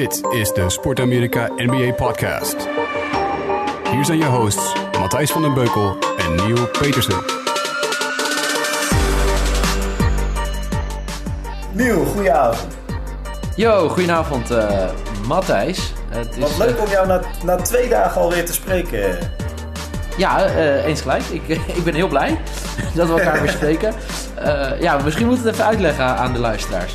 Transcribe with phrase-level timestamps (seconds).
[0.00, 2.56] Dit is de Sport Amerika NBA Podcast.
[3.90, 7.22] Hier zijn je hosts Matthijs van den Beukel en Neil Petersen.
[11.72, 12.76] Nieuw, goedenavond.
[13.56, 14.90] Yo, goedenavond uh,
[15.26, 15.92] Matthijs.
[16.08, 19.18] Het is, Wat leuk om jou na, na twee dagen alweer te spreken.
[20.16, 21.24] Ja, uh, eens gelijk.
[21.24, 21.48] Ik,
[21.78, 22.38] ik ben heel blij
[22.94, 23.94] dat we elkaar weer spreken.
[24.38, 26.94] Uh, ja, misschien moeten we het even uitleggen aan de luisteraars.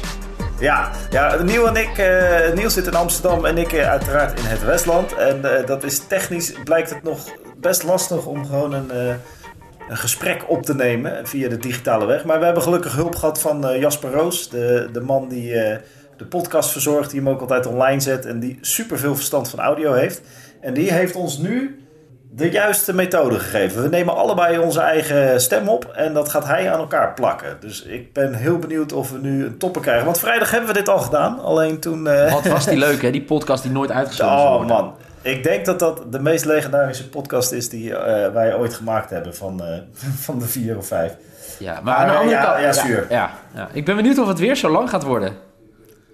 [0.60, 4.64] Ja, ja Niel en ik, uh, Niel zit in Amsterdam en ik uiteraard in het
[4.64, 5.14] Westland.
[5.14, 7.20] En dat is technisch, blijkt het nog
[7.58, 8.98] best lastig om gewoon een,
[9.90, 12.26] een gesprek op te nemen via de digitale weg.
[12.26, 15.54] Maar we hebben gelukkig hulp gehad van Jasper Roos, de, de man die
[16.18, 19.60] de podcast verzorgt, die hem ook altijd online zet en die super veel verstand van
[19.60, 20.22] audio heeft.
[20.62, 21.85] En die heeft ons nu
[22.36, 23.82] de juiste methode gegeven.
[23.82, 27.58] We nemen allebei onze eigen stem op en dat gaat hij aan elkaar plakken.
[27.60, 30.06] Dus ik ben heel benieuwd of we nu een topper krijgen.
[30.06, 32.06] Want vrijdag hebben we dit al gedaan, alleen toen...
[32.06, 32.34] Uh...
[32.34, 34.44] Wat was die leuk hè, die podcast die nooit uitgezonden is.
[34.44, 37.98] Oh man, ik denk dat dat de meest legendarische podcast is die uh,
[38.34, 39.78] wij ooit gemaakt hebben van, uh,
[40.26, 41.16] van de vier of vijf.
[41.60, 42.60] Ja, maar, maar aan de andere ja, kant...
[42.60, 43.06] Ja, zuur.
[43.10, 45.34] Ja, ja, Ik ben benieuwd of het weer zo lang gaat worden.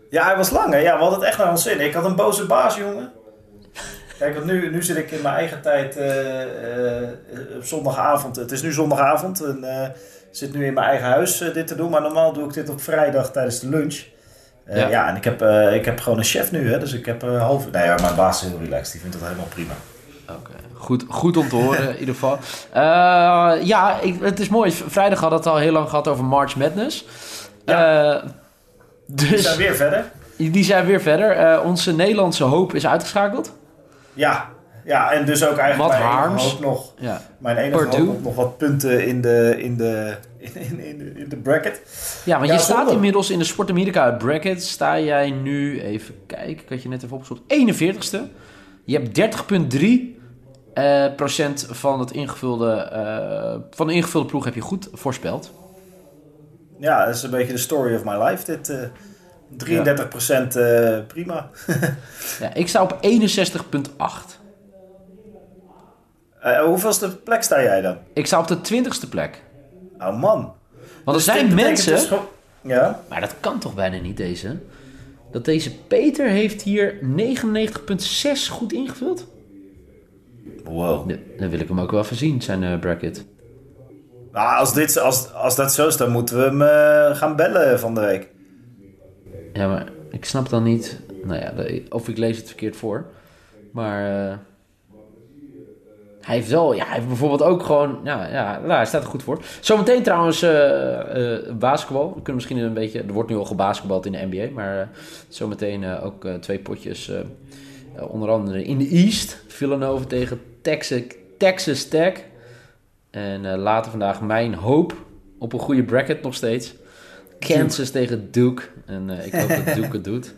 [0.10, 0.80] Ja, hij was lang hè.
[0.80, 1.80] Ja, we hadden het echt naar ons zin.
[1.80, 3.12] Ik had een boze baas, jongen.
[4.22, 6.06] Kijk, want nu, nu zit ik in mijn eigen tijd uh,
[6.40, 8.36] uh, op zondagavond.
[8.36, 9.88] Het is nu zondagavond en uh,
[10.32, 11.90] zit nu in mijn eigen huis dit te doen.
[11.90, 14.04] Maar normaal doe ik dit op vrijdag tijdens de lunch.
[14.68, 14.88] Ja.
[14.88, 15.10] ja.
[15.10, 15.42] en ik heb,
[15.74, 17.72] ik heb gewoon een chef nu, hè, dus ik heb half.
[17.72, 19.74] Nee, maar mijn baas is heel relaxed, die vindt dat helemaal prima.
[20.30, 22.40] Oké, goed, goed om te horen in ieder geval.
[23.64, 24.72] ja, ik, het is mooi.
[24.72, 27.06] Vrijdag hadden we het al heel lang gehad over March Madness.
[27.66, 28.24] Ja.
[29.06, 30.12] dus, die zijn weer verder.
[30.36, 31.62] Die zijn weer verder.
[31.62, 33.60] onze Nederlandse hoop is uitgeschakeld.
[34.14, 34.50] Ja,
[34.86, 36.60] ja, en dus ook eigenlijk Matt mijn Harms.
[36.60, 37.22] nog, ja.
[37.38, 41.36] mijn enige hoop nog, wat punten in de, in de, in, in, de, in de
[41.36, 41.82] bracket.
[42.26, 44.64] Ja, want je staat inmiddels in de Sport America bracket.
[44.64, 48.20] Sta jij nu, even kijken, ik had je net even opgezocht, 41ste.
[48.84, 49.36] Je hebt
[49.76, 49.80] 30,3
[50.74, 55.52] uh, procent van, het ingevulde, uh, van de ingevulde ploeg heb je goed voorspeld.
[56.78, 58.70] Ja, dat is een beetje de story of my life, dit...
[58.70, 58.78] Uh,
[59.58, 61.50] 33 procent uh, prima.
[62.40, 64.40] ja, ik sta op 61,8.
[66.46, 67.98] Uh, hoeveelste plek sta jij dan?
[68.14, 69.42] Ik sta op de 20ste plek.
[69.98, 70.54] Oh man.
[71.06, 71.94] Want er zijn mensen.
[71.94, 72.10] Dus
[72.62, 73.04] ja.
[73.10, 74.58] Maar dat kan toch bijna niet, deze?
[75.32, 79.28] Dat deze Peter heeft hier 99,6 goed ingevuld.
[80.64, 81.10] Wow.
[81.38, 83.26] Dan wil ik hem ook wel even zien, zijn uh, bracket.
[84.32, 87.80] Nou, als, dit, als, als dat zo is, dan moeten we hem uh, gaan bellen
[87.80, 88.30] van de week.
[89.54, 91.00] Ja, maar ik snap dan niet.
[91.24, 91.54] Nou ja,
[91.90, 93.06] of ik lees het verkeerd voor.
[93.72, 94.30] Maar.
[94.30, 94.34] Uh,
[96.22, 96.74] hij heeft wel.
[96.74, 98.00] Ja, hij heeft bijvoorbeeld ook gewoon.
[98.04, 99.44] Ja, ja nou, hij staat er goed voor.
[99.60, 100.44] Zometeen trouwens.
[100.44, 100.52] Uh,
[101.16, 102.08] uh, basketbal.
[102.08, 103.02] We kunnen misschien een beetje.
[103.02, 104.54] Er wordt nu al gebasketbald in de NBA.
[104.54, 104.90] Maar
[105.28, 107.12] zometeen ook twee potjes.
[108.00, 109.44] onder andere in de East.
[109.48, 111.02] Villanova tegen Texas,
[111.38, 112.14] Texas Tech.
[113.10, 114.96] En later vandaag mijn hoop
[115.38, 116.74] op een goede bracket nog steeds.
[117.48, 118.64] Kansas tegen Duke.
[118.86, 120.34] En uh, ik hoop dat Duke het doet.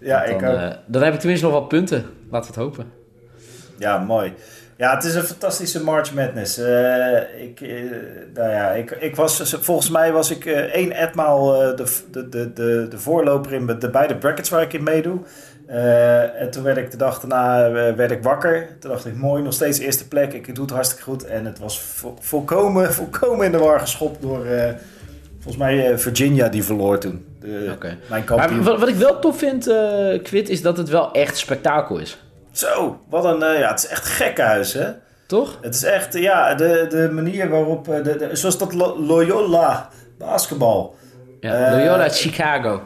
[0.00, 0.54] Ja, dan, ik ook.
[0.54, 2.04] Uh, dan heb ik tenminste nog wat punten.
[2.30, 2.92] Laten we het hopen.
[3.78, 4.34] Ja, mooi.
[4.76, 6.58] Ja, het is een fantastische March Madness.
[6.58, 7.60] Uh, ik,
[8.34, 11.46] nou ja, ik, ik was, volgens mij was ik één etmaal
[11.76, 15.18] de, de, de, de, de voorloper in de beide brackets waar ik in meedoe.
[16.38, 18.68] en toen werd ik de dag daarna werd ik wakker.
[18.80, 20.32] Toen dacht ik, mooi, nog steeds eerste plek.
[20.32, 21.24] Ik doe het hartstikke goed.
[21.24, 24.46] En het was vo volkomen, volkomen in de war geschopt door
[25.42, 27.26] Volgens mij uh, Virginia die verloor toen.
[27.72, 27.98] Okay.
[28.08, 28.62] Mijn kampioen.
[28.62, 32.18] Maar wat, ik wel tof vind, uh, Quit, is dat het wel echt spektakel is.
[32.52, 33.42] Zo, wat een...
[33.42, 34.92] Uh, ja, het is echt gekhuis, hè?
[35.26, 35.58] Toch?
[35.60, 37.84] Het is echt, ja, de, de manier waarop...
[37.84, 39.88] De, de, zoals dat Loyola
[40.18, 40.94] basketbal.
[41.40, 42.82] Ja, Loyola Chicago.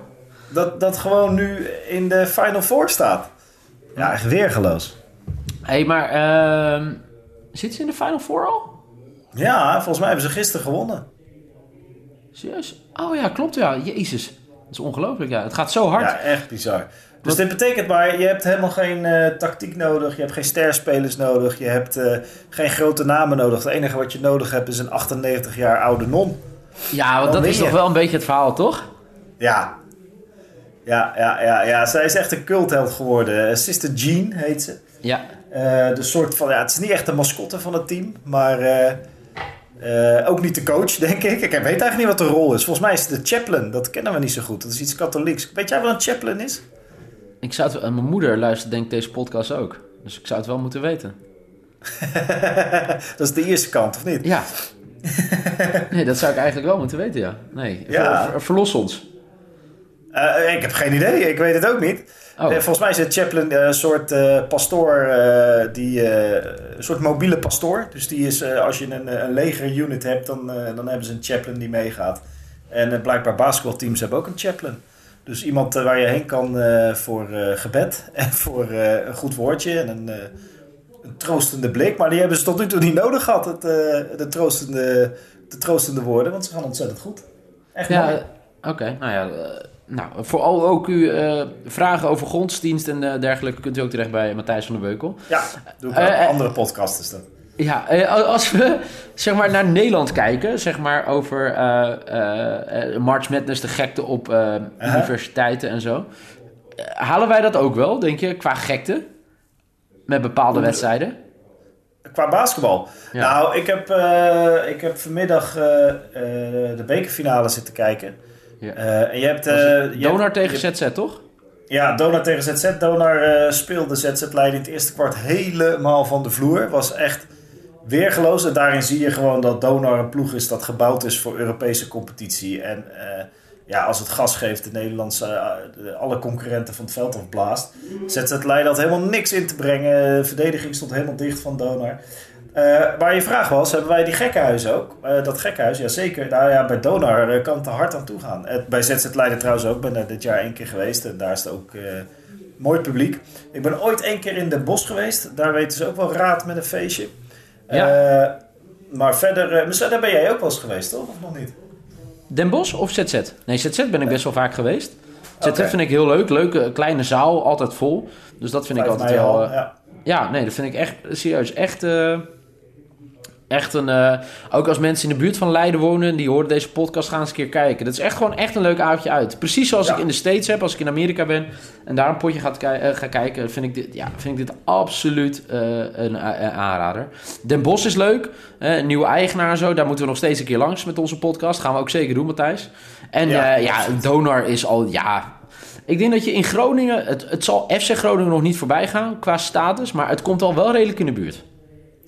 [0.48, 3.30] Dat, dat gewoon nu in de Final Four staat.
[3.96, 4.96] Ja, echt weergeloos.
[5.62, 6.14] Hé, hey, maar...
[6.80, 6.86] Uh,
[7.52, 8.74] zitten ze in de Final Four al?
[9.34, 11.14] Ja, volgens mij hebben ze gisteren gewonnen.
[12.36, 12.80] Serieus?
[12.94, 13.76] Oh ja, klopt ja.
[13.76, 14.26] Jezus.
[14.48, 15.42] Dat is ongelooflijk ja.
[15.42, 16.10] Het gaat zo hard.
[16.10, 16.86] Ja, echt bizar.
[17.22, 20.14] Dus dit betekent maar, je hebt helemaal geen uh, tactiek nodig.
[20.14, 21.58] Je hebt geen sterspelers nodig.
[21.58, 22.16] Je hebt uh,
[22.48, 23.64] geen grote namen nodig.
[23.64, 26.40] Het enige wat je nodig hebt is een 98 jaar oude non.
[26.90, 28.84] Ja, want dat is toch wel een beetje het verhaal, toch?
[29.38, 29.74] Ja.
[30.84, 31.86] Ja, ja, ja, ja.
[31.86, 33.58] Zij is echt een cultheld geworden.
[33.58, 34.78] Sister Jean heet ze.
[35.00, 35.20] Ja.
[35.52, 38.58] Uh, de soort van, ja, het is niet echt de mascotte van het team, maar...
[39.82, 41.40] Uh, ook niet de coach, denk ik.
[41.40, 42.64] Ik weet eigenlijk niet wat de rol is.
[42.64, 43.70] Volgens mij is het de chaplain.
[43.70, 44.62] Dat kennen we niet zo goed.
[44.62, 45.52] Dat is iets katholieks.
[45.52, 46.62] Weet jij wat een chaplain is?
[47.40, 49.80] Ik zou het, mijn moeder luistert denk ik deze podcast ook.
[50.04, 51.14] Dus ik zou het wel moeten weten.
[53.16, 54.24] dat is de eerste kant, of niet?
[54.24, 54.42] Ja.
[55.90, 57.36] nee, dat zou ik eigenlijk wel moeten weten, ja.
[57.52, 58.30] Nee, ja.
[58.30, 59.06] Ver, verlos ons.
[60.16, 62.04] Uh, ik heb geen idee, ik weet het ook niet.
[62.38, 62.44] Oh.
[62.44, 64.14] Uh, volgens mij is het Chaplin een soort
[64.48, 65.08] pastoor,
[65.72, 66.08] die,
[66.76, 67.86] een soort mobiele pastoor.
[67.92, 71.22] Dus die is, als je een, een leger unit hebt, dan, dan hebben ze een
[71.22, 72.22] Chaplin die meegaat.
[72.68, 74.82] En blijkbaar basketbalteams hebben ook een Chaplin.
[75.24, 76.56] Dus iemand waar je heen kan
[76.94, 80.08] voor gebed en voor een goed woordje en een,
[81.02, 81.96] een, troostende blik.
[81.96, 85.12] Maar die hebben ze tot nu toe niet nodig gehad, het, de, troostende,
[85.48, 87.22] de troostende woorden, want ze gaan ontzettend goed.
[87.72, 88.22] Echt ja,
[88.62, 89.28] Oké, nou ja.
[89.88, 93.90] Uh, nou, vooral ook uw uh, vragen over godsdienst en uh, dergelijke kunt u ook
[93.90, 95.16] terecht bij Matthijs van der Beukel.
[95.28, 95.42] Ja,
[95.78, 96.28] doe ik ook.
[96.28, 97.20] andere podcast is dat.
[97.56, 98.78] Ja, als we
[99.14, 101.52] zeg maar naar Nederland kijken, zeg maar over
[103.00, 104.62] March Madness, de gekte op -huh.
[104.78, 106.04] universiteiten en zo.
[106.94, 109.06] halen wij dat ook wel, denk je, qua gekte?
[110.06, 111.16] Met bepaalde wedstrijden?
[112.12, 112.88] Qua basketbal?
[113.12, 113.90] Nou, ik heb,
[114.68, 118.14] ik heb vanmiddag de bekerfinale zitten kijken.
[118.60, 118.76] Ja.
[118.76, 121.20] Uh, en je hebt, uh, Donar tegen ZZ, toch?
[121.66, 122.78] Ja, Donar tegen ZZ.
[122.78, 126.70] Donar uh, speelde ZZ Leiden in het eerste kwart helemaal van de vloer.
[126.70, 127.26] Was echt
[127.86, 128.46] weergeloos.
[128.46, 131.88] En daarin zie je gewoon dat Donar een ploeg is dat gebouwd is voor Europese
[131.88, 132.62] competitie.
[132.62, 132.84] En
[133.66, 135.26] ja, als het gas geeft, de Nederlandse,
[135.98, 137.72] alle concurrenten van het veld afblaast.
[138.06, 140.16] ZZ Leiden had helemaal niks in te brengen.
[140.16, 142.00] De verdediging stond helemaal dicht van Donar.
[142.56, 142.62] Uh,
[142.98, 144.96] waar je vraag was, hebben wij die gekkenhuis ook?
[145.04, 146.28] Uh, dat gekkenhuis, ja zeker.
[146.28, 148.46] Nou ja, bij Donar uh, kan het er hard aan toe gaan.
[148.68, 149.74] bij ZZ Leiden trouwens ook.
[149.74, 151.04] Ik ben er dit jaar één keer geweest.
[151.04, 151.70] En daar is het ook
[152.56, 153.20] mooi publiek.
[153.52, 155.36] Ik ben ooit één keer in Den Bosch geweest.
[155.36, 157.08] Daar weten ze ook wel raad met een feestje.
[157.68, 158.38] Ja.
[158.92, 161.08] maar verder, misschien daar ben jij ook wel eens geweest, toch?
[161.08, 161.52] Of nog niet?
[162.26, 163.20] Den Bosch of ZZ?
[163.46, 164.92] Nee, ZZ ben ik best wel vaak geweest.
[165.38, 165.68] ZZ okay.
[165.68, 166.28] vind ik heel leuk.
[166.28, 168.08] Leuke kleine zaal, altijd vol.
[168.38, 169.42] Dus dat vind ik altijd wel...
[169.42, 169.74] ja.
[170.04, 170.30] ja.
[170.30, 171.52] nee, dat vind ik echt serieus.
[171.52, 171.82] Echt
[173.48, 173.88] echt een.
[173.88, 174.18] Uh,
[174.50, 177.28] ook als mensen in de buurt van Leiden wonen, die horen deze podcast, gaan eens
[177.28, 177.84] een keer kijken.
[177.84, 179.38] Dat is echt gewoon echt een leuk avondje uit.
[179.38, 181.46] Precies zoals ik in de States heb, als ik in Amerika ben
[181.84, 184.56] en daar een potje ga, uh, ga kijken, vind ik dit, ja, vind ik dit
[184.64, 185.58] absoluut uh,
[185.92, 187.08] een, aanrader.
[187.42, 189.74] Den Bosch is leuk, een nieuwe eigenaar en zo.
[189.74, 191.60] Daar moeten we nog steeds een keer langs met onze podcast.
[191.60, 192.70] Gaan we ook zeker doen, Matthijs.
[193.10, 195.34] En ja, ja Donor is al, ja.
[195.84, 199.18] Ik denk dat je in Groningen, het, het zal FC Groningen nog niet voorbij gaan
[199.18, 201.44] qua status, maar het komt al wel redelijk in de buurt.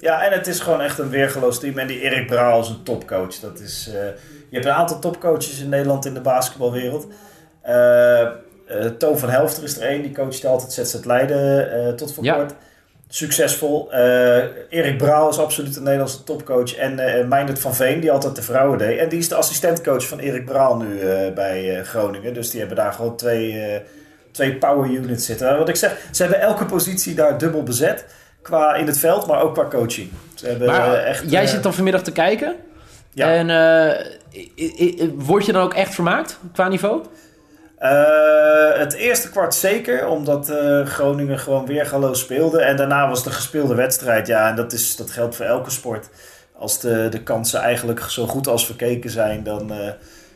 [0.01, 1.79] Ja, en het is gewoon echt een weergeloos team.
[1.79, 3.35] En die Erik Braal is een topcoach.
[3.35, 3.95] Dat is, uh,
[4.49, 7.07] je hebt een aantal topcoaches in Nederland in de basketbalwereld.
[7.67, 8.29] Uh,
[8.99, 10.03] Toon van Helfter is er één.
[10.03, 12.55] Die coacht altijd ZZ Leiden tot voor kort.
[13.09, 13.93] Succesvol.
[14.69, 16.77] Erik Braal is absoluut een Nederlandse topcoach.
[16.77, 18.99] En uh, Meindert van Veen, die altijd de vrouwen deed.
[18.99, 20.99] En die is de assistentcoach van Erik Braal nu
[21.35, 22.35] bij Groningen.
[22.35, 23.83] Dus die hebben daar gewoon twee,
[24.33, 25.59] twee power units zitten.
[25.59, 28.05] Wat ik zeg, ze hebben elke positie daar dubbel bezet
[28.43, 30.11] qua in het veld, maar ook qua coaching.
[30.35, 32.57] Ze hebben maar, eh, echt, jij uh, zit dan vanmiddag te kijken.
[33.13, 33.33] Ja.
[33.33, 37.03] En uh, word je dan ook echt vermaakt qua niveau?
[38.79, 40.53] het eerste kwart zeker, omdat
[40.85, 42.61] Groningen gewoon weergaloos speelde.
[42.61, 44.27] En daarna was de gespeelde wedstrijd.
[44.27, 46.09] Ja, en dat, is, dat geldt voor elke sport.
[46.53, 49.73] Als de, de kansen eigenlijk zo goed als verkeken zijn, dan,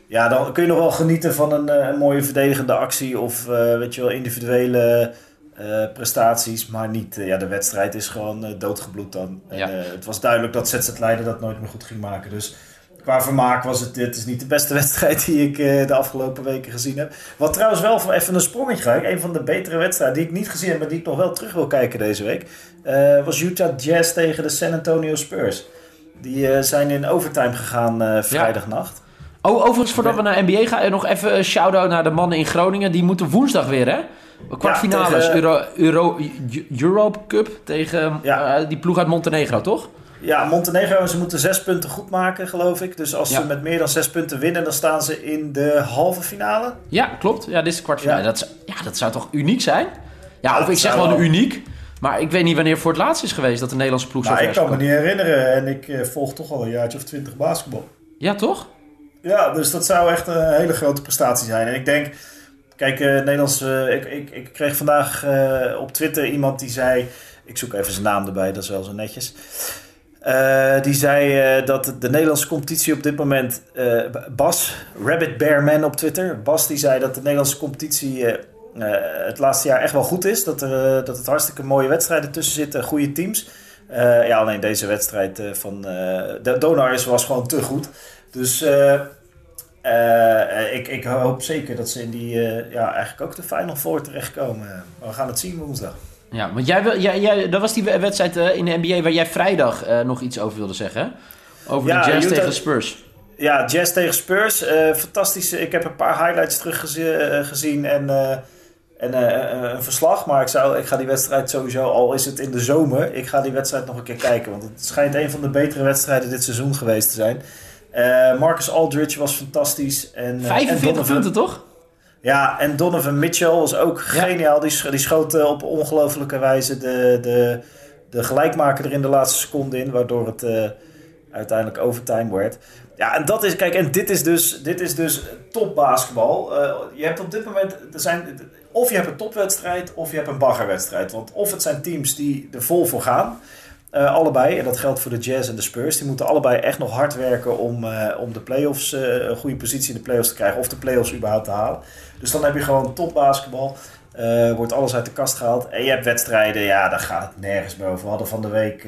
[0.07, 3.19] ja, dan kun je nog wel genieten van een, een mooie verdedigende actie.
[3.19, 5.11] Of weet je wel, individuele
[5.59, 7.17] uh, prestaties, maar niet.
[7.17, 9.41] Uh, ja, de wedstrijd is gewoon uh, doodgebloed dan.
[9.49, 9.69] Ja.
[9.69, 12.29] En, het was duidelijk dat ZZ Leiden dat nooit meer goed ging maken.
[12.29, 12.55] Dus
[13.03, 16.71] qua vermaak was het, dit is niet de beste wedstrijd die ik de afgelopen weken
[16.71, 17.13] gezien heb.
[17.37, 20.31] Wat trouwens wel van even een sprongetje ga Een van de betere wedstrijden die ik
[20.31, 22.45] niet gezien heb, maar die ik nog wel terug wil kijken deze week.
[23.25, 25.65] was Utah Jazz tegen de San Antonio Spurs.
[26.21, 29.01] Die zijn in overtime gegaan vrijdagnacht.
[29.41, 32.45] Oh, overigens, voordat we naar NBA gaan, nog even een shout-out naar de mannen in
[32.45, 32.91] Groningen.
[32.91, 33.99] Die moeten woensdag weer, hè?
[34.57, 36.19] Kwartfinales, Euro, Euro,
[36.77, 39.89] Europe Cup tegen uh, die ploeg uit Montenegro, toch?
[40.19, 42.97] Ja, Montenegro, ze moeten zes punten goed maken, geloof ik.
[42.97, 46.21] Dus als ze met meer dan zes punten winnen, dan staan ze in de halve
[46.21, 46.73] finale.
[46.89, 47.45] Ja, klopt.
[47.45, 48.19] Ja, dit is de kwartfinale.
[48.19, 48.25] Ja.
[48.25, 49.87] Dat, ja, dat zou toch uniek zijn?
[50.41, 51.61] Ja, of ik zeg wel uniek.
[51.99, 54.37] Maar ik weet niet wanneer voor het laatst is geweest dat de Nederlandse ploeg nou,
[54.37, 55.53] zo Ik kan me niet herinneren.
[55.53, 57.87] En ik uh, volg toch al een jaartje of twintig basketbal.
[58.17, 58.67] Ja, toch?
[59.21, 61.67] Ja, dus dat zou echt een hele grote prestatie zijn.
[61.67, 62.13] En ik denk
[62.83, 67.07] Kijk, uh, Nederlands, uh, ik, ik, ik kreeg vandaag uh, op Twitter iemand die zei...
[67.45, 69.33] Ik zoek even zijn naam erbij, dat is wel zo netjes.
[70.81, 73.61] die zei dat de Nederlandse competitie op dit moment...
[74.35, 74.75] Bas,
[75.05, 76.41] Rabbit Bear Man op Twitter.
[76.41, 78.25] Bas die zei dat de Nederlandse competitie
[79.25, 80.43] het laatste jaar echt wel goed is.
[80.43, 83.49] Dat, er, dat het hartstikke mooie wedstrijden tussen zitten, goede teams.
[84.27, 85.81] ja, alleen deze wedstrijd van
[86.41, 87.89] de Donars was gewoon te goed.
[88.31, 88.65] Dus...
[89.85, 93.75] Uh, ik, ik hoop zeker dat ze in die, uh, ja, eigenlijk ook de Final
[93.75, 94.67] Four terechtkomen.
[94.99, 95.95] Maar we gaan het zien woensdag.
[96.31, 99.25] Ja, want jij, wil, jij, jij, dat was die wedstrijd in de NBA waar jij
[99.25, 101.13] vrijdag nog iets over wilde zeggen.
[101.67, 103.03] Over ja, de Jazz Utah, tegen Spurs.
[103.37, 104.63] ja, Jazz tegen Spurs.
[104.63, 105.53] Uh, fantastisch.
[105.53, 108.09] Ik heb een paar highlights teruggezien en,
[108.97, 110.25] en een verslag.
[110.25, 113.27] Maar ik, zou, ik ga die wedstrijd sowieso, al is het in de zomer, ik
[113.27, 114.51] ga die wedstrijd nog een keer kijken.
[114.51, 117.41] Want het schijnt een van de betere wedstrijden dit seizoen geweest te zijn.
[118.39, 120.11] Marcus Aldridge was fantastisch.
[120.11, 121.65] En, 45 punten toch?
[122.21, 124.59] Ja, en Donovan Mitchell was ook geniaal.
[124.59, 127.59] Die, die schoot op ongelofelijke wijze de, de,
[128.09, 129.91] de gelijkmaker er in de laatste seconde in.
[129.91, 130.43] Waardoor het
[131.33, 132.57] uiteindelijk overtime werd.
[132.95, 135.21] Ja, en dat is, kijk, en dit is dus, dit is dus
[135.51, 136.63] top basketbal.
[136.63, 138.39] Uh, je hebt op dit moment, er zijn,
[138.71, 141.11] of je hebt een topwedstrijd of je hebt een baggerwedstrijd.
[141.11, 143.39] Want of het zijn teams die er vol voor gaan,
[143.93, 146.79] uh, allebei, en dat geldt voor de Jazz en de Spurs, die moeten allebei echt
[146.79, 150.35] nog hard werken om, uh, om de playoffs, een goede positie in de playoffs te
[150.35, 151.79] krijgen, of de playoffs überhaupt te halen.
[152.19, 153.77] Dus dan heb je gewoon top basketbal.
[154.55, 155.69] wordt alles uit de kast gehaald.
[155.69, 158.03] En je hebt wedstrijden, ja, daar gaat het nergens boven.
[158.03, 158.85] We hadden van de week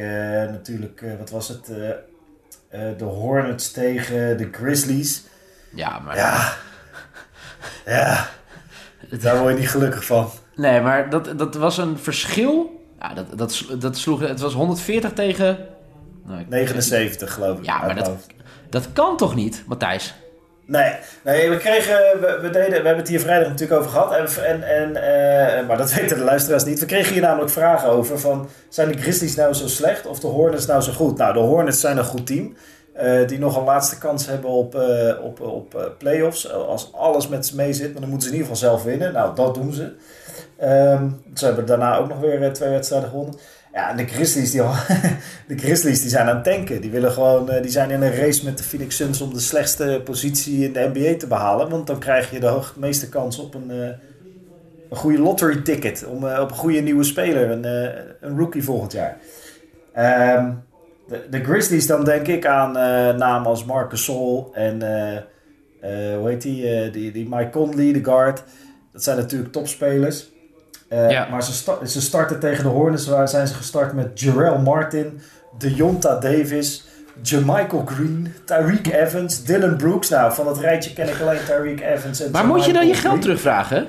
[0.51, 1.69] natuurlijk, wat was het?
[2.75, 5.23] Eh, de Hornets tegen de Grizzlies.
[5.75, 6.17] Ja, maar...
[6.17, 6.53] Ja.
[7.85, 8.27] ja.
[9.21, 10.29] Daar word je niet gelukkig van.
[10.55, 12.74] Nee, maar dat, dat was een verschil.
[12.99, 14.19] Ja, dat, dat, dat sloeg...
[14.19, 15.57] Het was 140 tegen...
[16.25, 17.65] Nou, 79, geloof ik.
[17.65, 18.11] Ja, maar dat,
[18.69, 20.13] dat kan toch niet, Matthijs?
[20.67, 24.37] Nee, nee we, kregen, we, we, deden, we hebben het hier vrijdag natuurlijk over gehad.
[24.37, 26.79] En, en, en, maar dat weten de luisteraars niet.
[26.79, 28.49] We kregen hier namelijk vragen over van...
[28.69, 31.17] Zijn de Grizzlies nou zo slecht of de Hornets nou zo goed?
[31.17, 32.55] Nou, de Hornets zijn een goed team.
[33.03, 36.51] Uh, die nog een laatste kans hebben op, uh, op, op playoffs.
[36.51, 39.13] Als alles met ze mee zit, maar dan moeten ze in ieder geval zelf winnen.
[39.13, 39.95] Nou, dat doen ze.
[40.63, 43.35] Um, ze hebben daarna ook nog weer twee wedstrijden gewonnen.
[43.73, 44.61] Ja, en de Grizzlies, die,
[45.47, 46.81] de Grizzlies die zijn aan het tanken.
[46.81, 50.01] Die, willen gewoon, die zijn in een race met de Phoenix Suns om de slechtste
[50.03, 51.69] positie in de NBA te behalen.
[51.69, 56.05] Want dan krijg je de meeste kans op een, een goede lottery ticket.
[56.05, 57.65] Om, op een goede nieuwe speler, een,
[58.21, 59.17] een rookie volgend jaar.
[60.37, 60.63] Um,
[61.07, 62.71] de, de Grizzlies dan denk ik aan
[63.17, 64.81] namen als Marcus Sol en
[66.19, 68.43] hoe heet die, die, die Mike Conley, de guard.
[68.91, 70.33] Dat zijn natuurlijk topspelers.
[71.09, 71.27] Ja.
[71.31, 73.07] Maar ze, sta ze starten tegen de Hornets.
[73.07, 75.21] Waar zijn ze gestart met Jarrell Martin,
[75.57, 76.85] Deonta Davis,
[77.21, 80.09] Jamichael Green, Tyreek Evans, Dylan Brooks.
[80.09, 82.93] Nou, van dat rijtje ken ik alleen Tyreek Evans en Maar moet je dan je
[82.93, 83.87] geld terugvragen?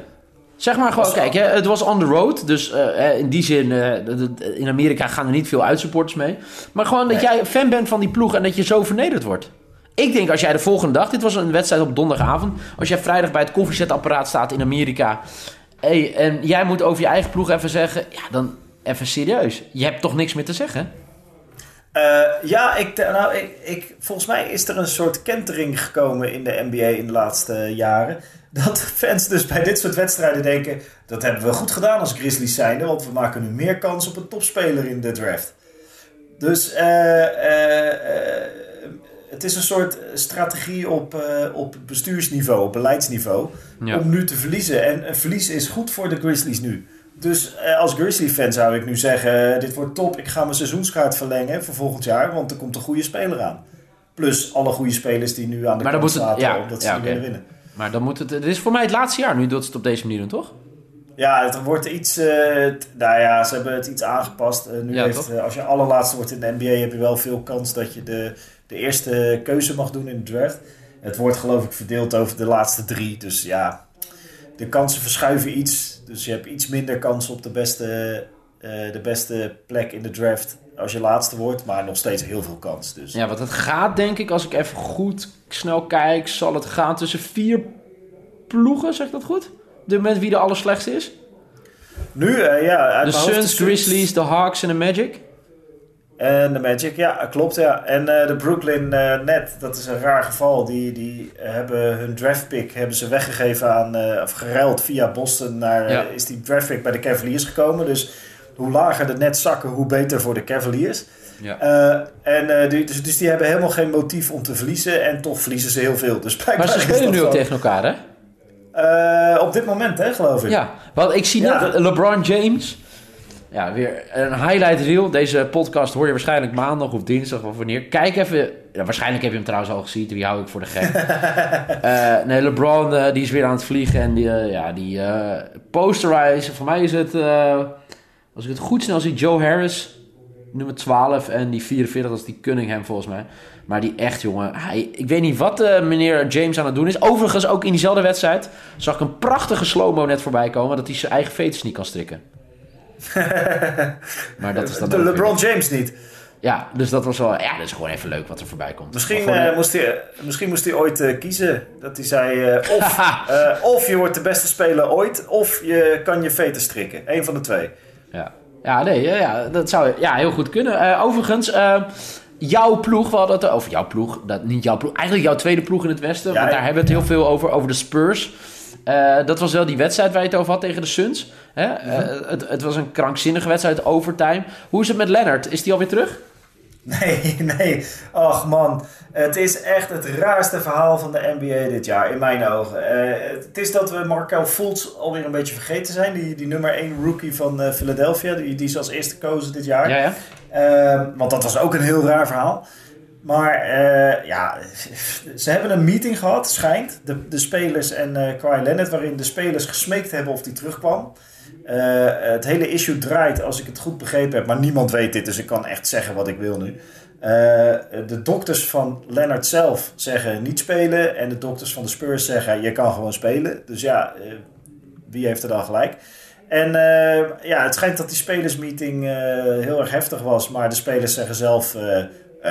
[0.57, 2.47] Zeg maar gewoon, kijk, hè, het was on the road.
[2.47, 3.95] Dus uh, in die zin, uh,
[4.59, 6.39] in Amerika gaan er niet veel uitsupporters mee.
[6.73, 9.51] Maar gewoon dat jij fan bent van die ploeg en dat je zo vernederd wordt.
[9.95, 12.61] Ik denk als jij de volgende dag, dit was een wedstrijd op donderdagavond.
[12.79, 15.21] Als jij vrijdag bij het koffiezetapparaat staat in Amerika.
[15.81, 18.05] Hey, en jij moet over je eigen ploeg even zeggen.
[18.11, 19.63] Ja, dan even serieus.
[19.73, 20.93] Je hebt toch niks meer te zeggen?
[21.93, 26.45] Uh, ja, ik, nou, ik, ik, volgens mij is er een soort kentering gekomen in
[26.45, 28.21] de NBA in de laatste jaren
[28.65, 30.81] dat fans dus bij dit soort wedstrijden denken...
[31.07, 32.85] dat hebben we goed gedaan als Grizzlies zijnde...
[32.85, 35.55] want we maken nu meer kans op een topspeler in de draft.
[36.39, 37.95] Dus uh, uh,
[39.31, 43.49] het is een soort strategie op, op bestuursniveau, op beleidsniveau...
[43.81, 44.85] om nu te verliezen.
[44.85, 46.87] En een verlies is goed voor de Grizzlies nu.
[47.19, 49.61] Dus als Grizzly-fan zou ik nu zeggen...
[49.61, 52.35] dit wordt top, ik ga mijn seizoenskaart verlengen voor volgend jaar...
[52.35, 53.65] want er komt een goede speler aan.
[54.15, 56.39] Plus alle goede spelers die nu aan de kant staan...
[56.39, 57.45] Ja, omdat ze ja, willen winnen.
[57.75, 58.31] Maar dan moet het...
[58.31, 60.29] Het is voor mij het laatste jaar nu dat ze het op deze manier doen,
[60.29, 60.53] toch?
[61.17, 62.19] Ja, het wordt iets...
[62.19, 62.27] Uh,
[62.93, 64.67] nou ja, ze hebben het iets aangepast.
[64.67, 66.81] Uh, nu heeft, uh, als je allerlaatste wordt in de NBA...
[66.81, 68.33] heb je wel veel kans dat je de,
[68.67, 70.61] de eerste keuze mag doen in de draft.
[71.01, 73.17] Het wordt geloof ik verdeeld over de laatste drie.
[73.17, 73.87] Dus ja,
[74.57, 76.03] de kansen verschuiven iets.
[76.07, 78.27] Dus je hebt iets minder kans op de beste,
[78.93, 82.57] de beste plek in de draft als je laatste wordt, maar nog steeds heel veel
[82.57, 82.95] kans.
[82.95, 83.13] Dus.
[83.13, 86.97] Ja, want het gaat denk ik, als ik even goed snel kijk, zal het gaan
[86.97, 87.61] tussen vier
[88.49, 89.51] ploegen, zeg ik dat goed?
[89.85, 91.13] De met wie de allerslechtste is?
[92.13, 93.05] Nu, uh, ja.
[93.05, 95.21] de Suns, Grizzlies, de Hawks en de Magic.
[96.17, 97.85] En de Magic, ja, klopt, ja.
[97.85, 100.65] En uh, de Brooklyn uh, Net, dat is een raar geval.
[100.65, 106.05] Die, die hebben hun draftpick hebben ze weggegeven aan, of geruild via Boston naar, ja.
[106.15, 107.87] is die draftpick bij de Cavaliers gekomen.
[107.87, 108.11] Dus
[108.55, 111.05] hoe lager de net zakken, hoe beter voor de Cavaliers.
[111.41, 111.59] Ja.
[112.23, 115.05] En, die, dus, dus, die hebben helemaal geen motief om te verliezen.
[115.05, 116.21] En toch verliezen ze heel veel.
[116.21, 117.95] Dus maar ze spelen nu ook tegen elkaar, hè?
[119.39, 120.51] Op dit moment, hè, geloof ik.
[120.51, 121.61] Ja, want ik zie ja.
[121.61, 122.79] net LeBron James.
[123.51, 125.11] Ja, weer een highlight reel.
[125.11, 127.83] Deze podcast hoor je waarschijnlijk maandag of dinsdag of wanneer.
[127.83, 128.51] Kijk even.
[128.73, 130.07] Ja, waarschijnlijk heb je hem trouwens al gezien.
[130.07, 131.07] Die hou ik voor de gek.
[132.27, 134.01] nee, LeBron die is weer aan het vliegen.
[134.01, 135.01] En die, ja, die
[135.71, 136.53] posterize.
[136.53, 137.15] Voor mij is het
[138.37, 139.99] als ik het goed snel zie, Joe Harris,
[140.53, 141.29] nummer 12.
[141.29, 143.27] En die 44, dat is die Cunningham volgens mij.
[143.65, 144.55] Maar die echt, jongen.
[144.55, 147.03] Hij, ik weet niet wat uh, meneer James aan het doen is.
[147.03, 150.77] Overigens, ook in diezelfde wedstrijd zag ik een prachtige slow-mo net voorbij komen.
[150.77, 152.23] Dat hij zijn eigen fetus niet kan strikken.
[154.41, 154.89] maar dat is dan.
[154.89, 155.93] De LeBron James niet.
[156.41, 157.33] Ja, dus dat was wel...
[157.33, 158.93] Ja, dat is gewoon even leuk wat er voorbij komt.
[158.93, 161.67] Misschien, eh, moest, hij, misschien moest hij ooit eh, kiezen.
[161.81, 162.99] Dat hij zei, eh, of,
[163.29, 167.03] eh, of je wordt de beste speler ooit, of je kan je veten strikken.
[167.07, 167.71] Eén van de twee.
[168.13, 170.81] Ja, ja nee, ja, ja, dat zou ja, heel goed kunnen.
[170.81, 171.83] Eh, overigens, eh,
[172.39, 175.63] jouw ploeg, we hadden het over jouw ploeg, dat, niet jouw ploeg, eigenlijk jouw tweede
[175.63, 177.75] ploeg in het Westen, Ja, want daar hebben we het heel veel over, over de
[177.75, 178.33] Spurs.
[178.85, 181.33] Eh, dat was wel die wedstrijd waar je het over had tegen de Suns.
[181.57, 181.75] Hè?
[181.75, 184.43] Eh, het, het was een krankzinnige wedstrijd, overtime.
[184.71, 185.53] Hoe is het met Leonard?
[185.53, 186.19] Is die alweer terug?
[186.83, 187.87] Nee, nee.
[188.13, 192.47] Ach man, het is echt het raarste verhaal van de NBA dit jaar, in mijn
[192.47, 192.89] ogen.
[192.89, 196.13] Eh, het is dat we Markel Fultz alweer een beetje vergeten zijn.
[196.13, 199.65] Die, die nummer 1 rookie van eh, Philadelphia, die, die ze als eerste kozen dit
[199.65, 199.91] jaar.
[199.91, 200.13] Ja, ja.
[200.51, 202.67] Ehm, want dat was ook een heel raar verhaal.
[203.23, 203.67] Maar
[204.27, 204.59] ja,
[205.37, 207.01] ze hebben een meeting gehad, schijnt.
[207.05, 211.13] De, de spelers en eh Kawhi Leonard, waarin de spelers gesmeekt hebben of die terugkwam.
[211.67, 215.25] Eh, het hele issue draait, als ik het goed begrepen heb, maar niemand weet dit,
[215.25, 216.77] dus ik kan echt zeggen wat ik wil nu.
[217.21, 217.31] Eh,
[218.07, 222.63] de dokters van Leonard zelf zeggen niet spelen en de dokters van de Spurs zeggen
[222.63, 223.63] je kan gewoon spelen.
[223.67, 224.33] Dus ja, eh,
[225.11, 225.97] wie heeft er dan gelijk?
[226.49, 226.73] En
[227.43, 229.03] ja, het schijnt dat die spelersmeeting
[229.63, 230.49] heel erg heftig was.
[230.49, 231.77] Maar de spelers zeggen zelf: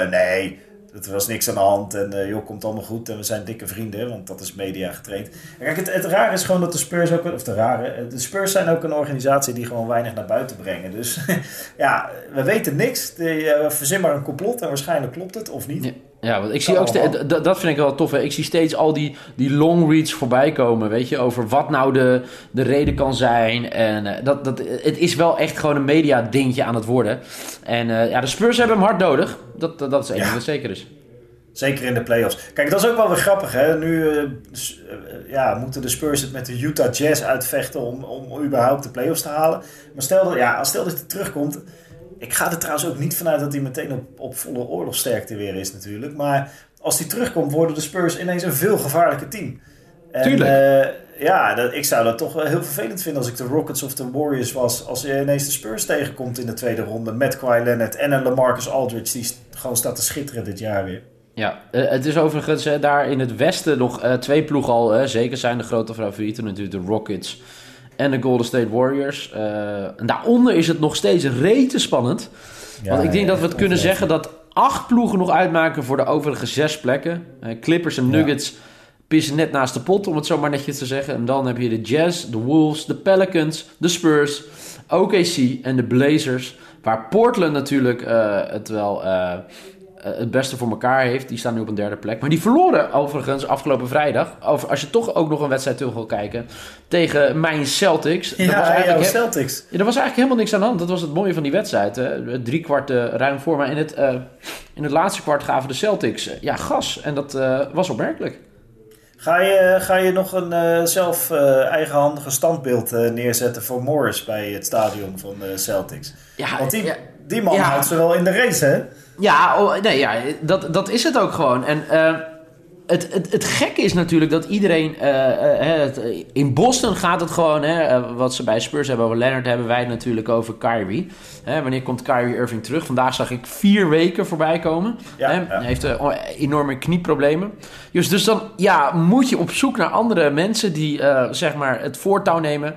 [0.09, 0.59] nee,
[1.03, 1.93] er was niks aan de hand.
[1.93, 3.09] En eh, joh, komt allemaal goed.
[3.09, 5.29] En we zijn dikke vrienden, want dat is media getraind.
[5.59, 7.33] Kijk, het, het rare is gewoon dat de Spurs ook.
[7.33, 8.07] Of de rare.
[8.07, 10.91] De Spurs zijn ook een organisatie die gewoon weinig naar buiten brengen.
[10.91, 11.19] Dus
[11.77, 13.15] ja, we weten niks.
[13.15, 15.93] De, eh, verzin maar een complot en waarschijnlijk klopt het of niet.
[16.25, 17.25] Ja, want ik zie ook ste- allemaal.
[17.25, 18.11] d- d- dat vind ik wel tof.
[18.11, 18.21] Hè.
[18.21, 21.93] Ik zie steeds al die, die long reads voorbij komen, weet je, over wat nou
[21.93, 23.71] de, de reden kan zijn.
[23.71, 27.19] En eh, dat, dat, het is wel echt gewoon een media dingetje aan het worden.
[27.63, 29.37] En eh, ja, de Spurs hebben hem hard nodig.
[29.55, 30.33] Dat, dat, dat is één Ja.
[30.33, 30.87] dat zeker is.
[31.51, 32.37] Zeker in de playoffs.
[32.53, 33.51] Kijk, dat is ook wel weer grappig.
[33.51, 33.77] Hè?
[33.77, 34.23] Nu eh,
[35.27, 39.21] ja, moeten de Spurs het met de Utah Jazz uitvechten om, om überhaupt de playoffs
[39.21, 39.61] te halen.
[39.93, 41.59] Maar stel dat, ja, stel dat hij terugkomt.
[42.17, 45.55] Ik ga er trouwens ook niet vanuit dat hij meteen op, op volle oorlogsterkte weer
[45.55, 46.15] is natuurlijk.
[46.15, 49.59] Maar als hij terugkomt worden de Spurs ineens een veel gevaarlijker team.
[50.11, 50.49] En, Tuurlijk.
[50.49, 53.83] eh, ja, dat, ik zou dat toch wel heel vervelend vinden als ik de Rockets
[53.83, 54.87] of de Warriors was.
[54.87, 58.23] Als je ineens de Spurs tegenkomt in de tweede ronde met Kawhi Leonard en een
[58.23, 61.01] LaMarcus Aldridge die gewoon staat te schitteren dit jaar weer.
[61.33, 65.07] Ja, eh, het is overigens hè, daar in het westen nog eh, twee ploegen al
[65.07, 66.43] zeker zijn de grote favorieten.
[66.43, 67.41] Natuurlijk de Rockets
[67.97, 69.31] en de Golden State Warriors.
[69.31, 72.29] Eh, en daaronder is het nog steeds rete spannend.
[72.83, 76.05] Want ik denk dat we het kunnen zeggen dat acht ploegen nog uitmaken voor de
[76.05, 77.25] overige zes plekken.
[77.39, 78.53] Eh, Clippers en Nuggets
[79.07, 81.13] pissen net naast de pot, om het zo maar netjes te zeggen.
[81.13, 84.43] En dan heb je de Jazz, de Wolves, de Pelicans, de Spurs,
[84.89, 86.57] OKC en de Blazers.
[86.81, 89.03] Waar Portland natuurlijk eh, het wel
[90.01, 91.27] het beste voor elkaar heeft.
[91.29, 92.19] Die staan nu op een derde plek.
[92.21, 94.35] Maar die verloren overigens afgelopen vrijdag.
[94.43, 96.47] Over, als je toch ook nog een wedstrijd terug wil kijken.
[96.87, 98.29] Tegen mijn Celtics.
[98.29, 99.65] Dat was Ja, eigenlijk Celtics.
[99.69, 100.79] ja, er was eigenlijk helemaal niks aan de hand.
[100.79, 101.95] Dat was het mooie van die wedstrijd.
[101.95, 102.41] Hè.
[102.41, 103.57] Drie kwart eh, ruim voor.
[103.57, 104.13] Maar in het, eh,
[104.73, 107.01] in het laatste kwart gaven de Celtics eh, ja, gas.
[107.01, 108.39] En dat eh, was opmerkelijk.
[109.17, 114.23] Ga je, ga je nog een eh, zelf eh, eigenhandige standbeeld eh, neerzetten voor Morris
[114.23, 116.13] bij het stadion van de Celtics?
[116.37, 116.95] Ja, Want die, ja,
[117.27, 117.61] die man Ja.
[117.61, 118.83] houdt ze wel in de race, hè?
[119.19, 121.63] Ja, oh, nee, ja dat, dat is het ook gewoon.
[121.65, 122.13] En eh,
[122.87, 124.97] het, het, het gekke is natuurlijk dat iedereen...
[124.99, 126.01] eh, eh, het-
[126.33, 127.63] in Boston gaat het gewoon...
[127.63, 129.45] Hè, wat ze bij Spurs hebben over Leonard...
[129.45, 131.07] hebben wij het natuurlijk over Kyrie.
[131.43, 132.85] Hè, wanneer komt Kyrie Irving terug?
[132.85, 134.97] Vandaag zag ik vier weken voorbij komen.
[135.17, 135.61] Ja, hè, ja.
[135.61, 137.51] Heeft eh, enorme knieproblemen.
[137.91, 140.73] Dus, dus dan ja, moet je op zoek naar andere mensen...
[140.73, 141.01] die
[141.31, 142.75] zeg maar het voortouw nemen...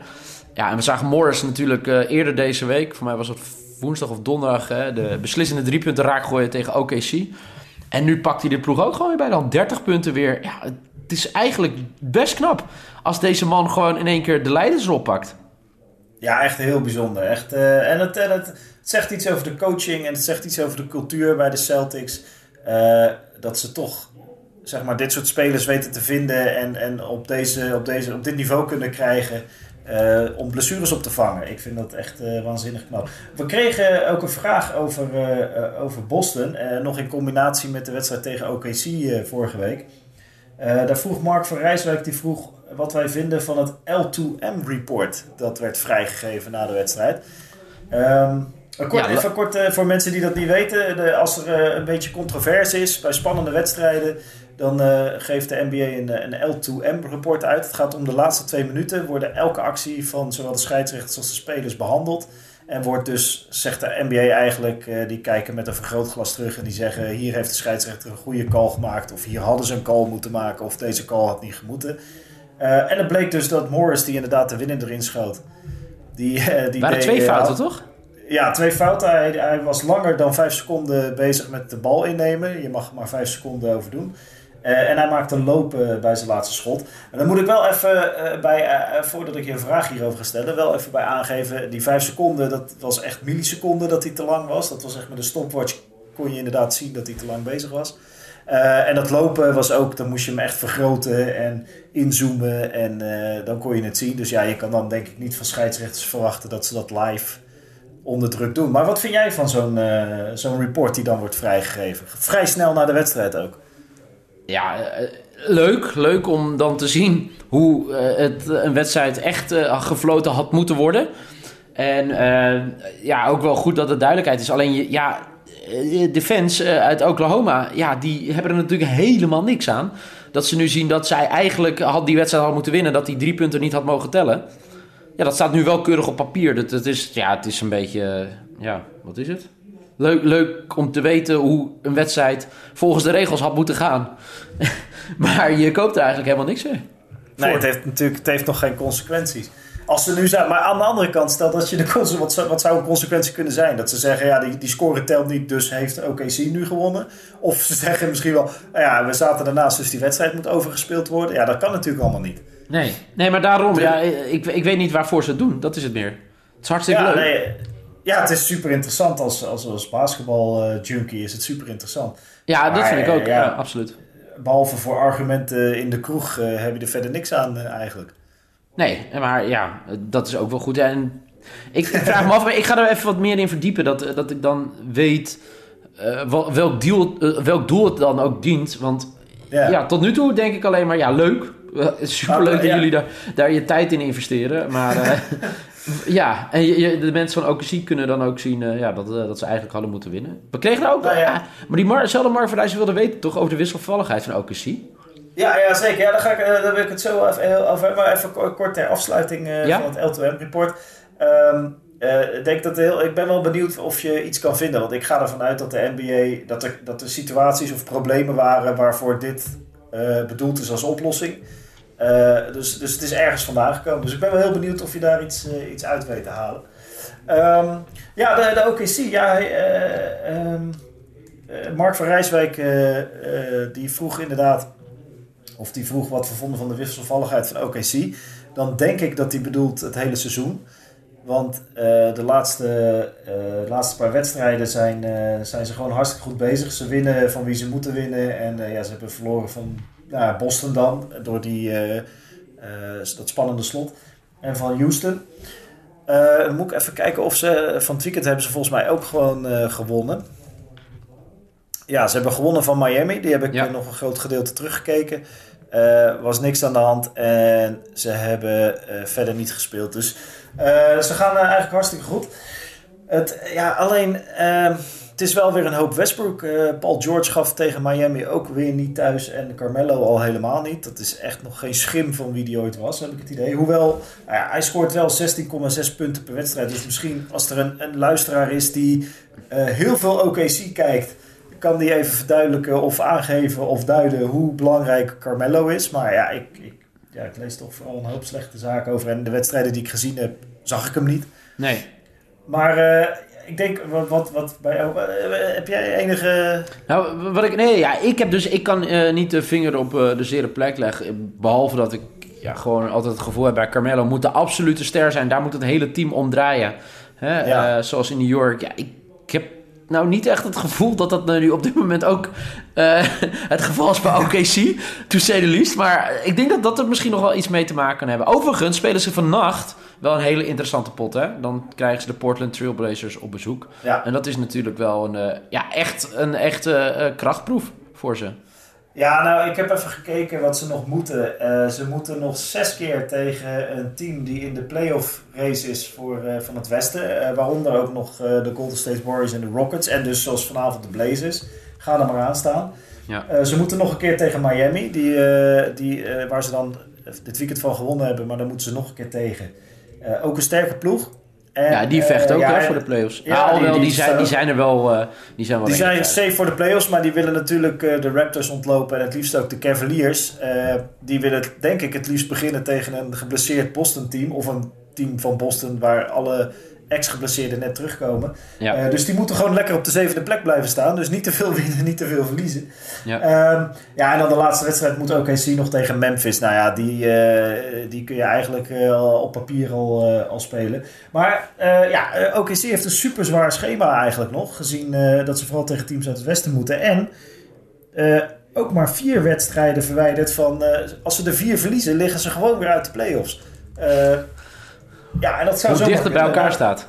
[0.54, 2.94] Ja, en we zagen Morris natuurlijk eerder deze week.
[2.94, 3.38] Voor mij was het
[3.80, 4.68] woensdag of donderdag.
[4.68, 7.12] Hè, de beslissende drie punten raak gooien tegen OKC.
[7.88, 10.42] En nu pakt hij de ploeg ook gewoon weer bij dan 30 punten weer.
[10.42, 10.58] Ja,
[11.02, 12.64] het is eigenlijk best knap
[13.02, 15.36] als deze man gewoon in één keer de leidersrol pakt.
[16.18, 17.22] Ja, echt heel bijzonder.
[17.22, 20.44] Echt, eh, en het, en het, het zegt iets over de coaching en het zegt
[20.44, 22.22] iets over de cultuur bij de Celtics.
[22.64, 23.06] Eh,
[23.40, 24.10] dat ze toch
[24.68, 28.24] zeg maar, dit soort spelers weten te vinden en, en op, deze, op, deze, op
[28.24, 29.42] dit niveau kunnen krijgen.
[29.88, 31.50] Eh, om blessures op te vangen.
[31.50, 33.08] Ik vind dat echt eh, waanzinnig knap.
[33.36, 36.56] We kregen ook een vraag over, eh, over Boston.
[36.82, 38.86] nog in combinatie met de wedstrijd tegen OKC
[39.26, 39.84] vorige week.
[40.58, 45.24] Daar vroeg Mark van Rijswijk die vroeg wat wij vinden van het L2M-report.
[45.36, 47.24] Dat werd vrijgegeven na de wedstrijd.
[47.88, 48.40] Ehm,
[48.76, 50.96] kort, Ja, even kort voor mensen die dat niet weten.
[50.96, 54.16] De, als er een beetje controverse is bij spannende wedstrijden...
[54.58, 57.64] dan eh, geeft de NBA een, eh, een L2M-rapport uit.
[57.64, 59.06] Het gaat om de laatste twee minuten.
[59.06, 62.28] Worden elke actie van zowel de scheidsrechters als de spelers behandeld.
[62.66, 66.64] En wordt dus, zegt de NBA eigenlijk, eh, die kijken met een vergrootglas terug en
[66.64, 69.82] die zeggen: hier heeft de scheidsrechter een goede call gemaakt, of hier hadden ze een
[69.82, 71.98] call moeten maken, of deze call had niet gemoeten.
[72.58, 75.42] En het bleek dus dat Morris, die inderdaad de winnaar erin schoot,
[76.14, 77.82] die, die waren twee fouten, toch?
[78.28, 79.10] Ja, twee fouten.
[79.10, 82.62] Hij, hij, was langer dan vijf seconden bezig met de bal innemen.
[82.62, 84.14] Je mag er maar vijf seconden over doen.
[84.68, 86.84] Uh, en hij maakte een loop bij zijn laatste schot.
[87.10, 90.24] En dan moet ik wel even uh, bij, voordat ik je een vraag hierover ga
[90.24, 91.70] stellen, wel even bij aangeven.
[91.70, 94.68] Die vijf seconden, dat was echt milliseconden dat hij te lang was.
[94.68, 95.76] Dat was echt met de stopwatch
[96.14, 97.98] kon je inderdaad zien dat hij te lang bezig was.
[98.86, 102.98] en dat lopen was ook, dan moest je hem echt vergroten en inzoomen en
[103.44, 104.16] dan kon je het zien.
[104.16, 107.38] Dus ja, je kan dan denk ik niet van scheidsrechters verwachten dat ze dat live
[108.02, 108.70] onder druk doen.
[108.70, 109.78] Maar wat vind jij van zo'n
[110.34, 112.06] zo'n report die dan wordt vrijgegeven?
[112.08, 113.58] Vrij snel na de wedstrijd ook
[114.50, 115.08] ja, eh,
[115.46, 115.94] leuk.
[115.94, 121.08] Leuk om dan te zien hoe uh, het een wedstrijd echt gefloten had moeten worden.
[121.72, 122.08] En
[123.02, 124.50] ja, ook wel goed dat er duidelijkheid is.
[124.50, 125.20] Alleen, ja,
[126.12, 129.92] de fans uit Oklahoma, ja, die hebben er natuurlijk helemaal niks aan.
[130.32, 132.92] Dat ze nu zien dat zij eigenlijk had die wedstrijd had moeten winnen.
[132.92, 134.44] Dat die drie punten niet had mogen tellen.
[135.16, 136.54] Ja, dat staat nu wel keurig op papier.
[136.54, 139.48] Dat, dat is, ja, het is een beetje, ja, wat is het?
[139.98, 144.08] Leuk, leuk om te weten hoe een wedstrijd volgens de regels had moeten gaan.
[145.16, 146.80] maar je koopt er eigenlijk helemaal niks mee.
[147.36, 149.50] Nee, het heeft natuurlijk het heeft nog geen consequenties.
[149.86, 151.86] Als ze nu zijn, maar aan de andere kant, stel dat je de
[152.18, 153.76] wat, zou, wat zou een consequentie kunnen zijn?
[153.76, 157.06] Dat ze zeggen, ja, die, die score telt niet, dus heeft OKC nu gewonnen.
[157.40, 161.08] Of ze zeggen misschien wel, nou ja, we zaten daarnaast, dus die wedstrijd moet overgespeeld
[161.08, 161.34] worden.
[161.34, 162.42] Ja, dat kan natuurlijk allemaal niet.
[162.68, 165.60] Nee, nee maar daarom, ja, ik, ik weet niet waarvoor ze het doen.
[165.60, 166.10] Dat is het meer.
[166.56, 167.24] Het is hartstikke ja, leuk.
[167.24, 167.54] Nee,
[168.08, 169.20] ja, het is super interessant.
[169.20, 172.18] Als, als, als basketbal-junkie is het super interessant.
[172.44, 173.26] Ja, dat vind ik ook.
[173.26, 173.94] Ja, absoluut.
[174.42, 178.12] Behalve voor argumenten in de kroeg uh, heb je er verder niks aan eigenlijk.
[178.74, 180.78] Nee, maar ja, dat is ook wel goed.
[180.78, 181.22] En
[181.72, 183.84] ik, vraag me af, maar ik ga er even wat meer in verdiepen.
[183.84, 185.38] Dat, dat ik dan weet
[186.00, 188.78] uh, welk, deal, welk doel het dan ook dient.
[188.78, 189.08] Want
[189.50, 189.68] ja.
[189.68, 189.86] ja.
[189.86, 191.52] tot nu toe denk ik alleen maar, ja, leuk.
[192.02, 194.70] Super leuk dat jullie daar, daar je tijd in investeren.
[194.70, 194.96] Maar
[196.06, 199.14] Ja, en je, de mensen van OKC kunnen dan ook zien uh, ja, dat, uh,
[199.14, 200.40] dat ze eigenlijk hadden moeten winnen.
[200.50, 201.02] We kregen daar ook...
[201.02, 201.34] Nou, ja.
[201.34, 204.64] uh, maar die Mar zelfde Mark Verdijs wilde weten toch over de wisselvalligheid van OKC?
[205.34, 206.00] Ja, ja zeker.
[206.00, 208.86] Ja, dan, ga ik, dan wil ik het zo even over Maar even kort ter
[208.86, 209.80] afsluiting ja?
[209.80, 210.72] van het L2M-rapport.
[211.52, 211.76] Um,
[212.32, 214.80] ik, denk dat heel, ik ben wel benieuwd of je iets kan vinden.
[214.80, 216.46] Want ik ga ervan uit dat de NBA...
[216.46, 219.58] Dat er, dat er situaties of problemen waren waarvoor dit
[220.26, 221.38] bedoeld is als oplossing...
[222.02, 224.04] Uh, dus, dus het is ergens vandaan gekomen.
[224.04, 226.28] Dus ik ben wel heel benieuwd of je daar iets, uh, iets uit weet te
[226.28, 226.62] halen.
[227.26, 227.84] Um,
[228.14, 229.10] ja, de, OKC.
[229.10, 230.72] Ja, uh, um,
[231.76, 232.62] Mark van Rijswijk
[233.72, 234.68] die vroeg inderdaad...
[235.56, 238.16] Of die vroeg wat we vonden van de wisselvalligheid van OKC.
[238.54, 240.64] Dan denk ik dat hij bedoelt het hele seizoen.
[241.24, 243.12] Want de, laatste,
[243.68, 245.02] laatste paar wedstrijden zijn,
[245.46, 246.72] zijn ze gewoon hartstikke goed bezig.
[246.72, 248.38] Ze winnen van wie ze moeten winnen.
[248.38, 249.78] En ja, ze hebben verloren van
[250.08, 252.02] nou, Boston dan, door die, uh, uh,
[253.16, 253.92] dat spannende slot.
[254.40, 255.20] En van Houston.
[256.06, 257.76] Uh, dan moet ik even kijken of ze.
[257.78, 260.24] Van het weekend hebben ze volgens mij ook gewoon gewonnen.
[261.86, 263.20] Ja, ze hebben gewonnen van Miami.
[263.20, 263.70] Die heb ik ja.
[263.70, 265.24] nog een groot gedeelte teruggekeken.
[266.22, 267.12] was niks aan de hand.
[267.12, 269.92] En ze hebben verder niet gespeeld.
[269.92, 270.16] Dus
[271.00, 272.26] ze gaan eigenlijk hartstikke goed.
[273.06, 274.74] Het, ja, alleen ehm,
[275.18, 276.42] het is wel weer een hoop Westbrook.
[276.42, 279.30] Uh, Paul George gaf tegen Miami ook weer niet thuis.
[279.30, 280.84] En Carmelo al helemaal niet.
[280.84, 283.54] Dat is echt nog geen schim van wie die ooit was, heb ik het idee.
[283.54, 286.68] Hoewel, nou ja, hij scoort wel 16,6 punten per wedstrijd.
[286.68, 289.08] Dus misschien als er een, een luisteraar is die
[289.52, 291.14] uh, heel veel OKC kijkt...
[291.58, 295.90] kan die even verduidelijken of aangeven of duiden hoe belangrijk Carmelo is.
[295.90, 296.74] Maar ja, ik, ik,
[297.10, 299.10] ja, ik lees toch vooral een hoop slechte zaken over.
[299.10, 301.24] En de wedstrijden die ik gezien heb, zag ik hem niet.
[301.56, 301.86] Nee.
[302.44, 303.06] Maar uh,
[303.48, 306.64] ik denk, wat, wat, wat bij jou, eh, heb jij enige...
[306.86, 309.94] Nou, wat ik, nee, ja, ik heb dus, ik kan uh, niet de vinger op
[309.94, 311.34] uh, de zere plek leggen.
[311.40, 312.00] Behalve dat ik
[312.40, 315.28] ja, gewoon altijd het gevoel heb bij Carmelo moet de absolute ster zijn.
[315.28, 316.74] Daar moet het hele team om draaien.
[317.14, 317.46] Hè?
[317.46, 317.82] Ja.
[317.82, 318.60] zoals in New York.
[318.60, 318.88] Ja, ik,
[319.26, 319.44] ik heb
[319.88, 322.26] nou niet echt het gevoel dat dat nu op dit moment ook
[322.74, 323.06] uh,
[323.54, 325.76] het geval is bij OKC, to say the least.
[325.76, 328.26] Maar ik denk dat dat er misschien nog wel iets mee te maken kan hebben.
[328.26, 331.14] Overigens spelen ze vannacht wel een hele interessante pot.
[331.14, 331.40] Hè?
[331.40, 333.68] Dan krijgen ze de Portland Trailblazers op bezoek.
[333.82, 334.04] Ja.
[334.04, 338.30] En dat is natuurlijk wel een, uh, ja, echt een echte uh, krachtproef voor ze.
[338.98, 341.34] Ja, nou, ik heb even gekeken wat ze nog moeten.
[341.40, 345.88] Uh, ze moeten nog zes keer tegen een team die in de playoff race is
[345.88, 347.34] voor, van het Westen.
[347.34, 349.88] waaronder ook nog de Golden State Warriors en de Rockets.
[349.88, 351.44] En dus zoals vanavond de Blazers.
[351.76, 352.72] Ga er maar aan staan.
[353.06, 353.44] Ja.
[353.44, 354.90] ze moeten nog een keer tegen Miami.
[354.90, 355.16] Die,
[355.74, 356.76] die, waar ze dan
[357.22, 358.26] dit weekend van gewonnen hebben.
[358.26, 359.50] Maar dan moeten ze nog een keer tegen.
[360.22, 361.10] Ook een sterke ploeg.
[361.58, 363.22] En, ja, die vecht uh, ook ja, hè, voor de playoffs.
[363.24, 364.92] Ja, ah, alhoewel, die, die, die, zijn, die zijn er wel...
[364.92, 368.10] Uh, die zijn, wel die zijn safe voor de playoffs, maar die willen natuurlijk de
[368.14, 370.36] Raptors ontlopen en het liefst ook de Cavaliers.
[371.00, 375.20] die willen denk ik het liefst beginnen tegen een geblesseerd Boston team of een team
[375.20, 376.50] van Boston waar alle
[376.88, 378.32] ex-geblesseerden net terugkomen.
[378.58, 378.74] Ja.
[378.74, 380.96] Eh, dus die moeten gewoon lekker op de zevende plek blijven staan.
[380.96, 382.70] Dus niet te veel winnen, niet te veel verliezen.
[383.04, 383.20] Ja.
[383.20, 386.38] Ehm, ja, en dan de laatste wedstrijd moet OKC nog tegen Memphis.
[386.38, 390.84] Nou ja, die, eh, die kun je eigenlijk al op papier al, al spelen.
[391.10, 391.50] Maar
[391.90, 394.56] ja, OKC heeft een super zwaar schema eigenlijk nog.
[394.56, 394.90] Gezien
[395.24, 396.80] dat ze vooral tegen teams uit het westen moeten.
[396.80, 397.08] En
[398.52, 400.64] ook maar vier wedstrijden verwijderd van...
[401.02, 403.40] als ze er vier verliezen, liggen ze gewoon weer uit de playoffs.
[405.20, 406.86] Ja, en dat zou Hoe zomaar dicht het bij elkaar staat.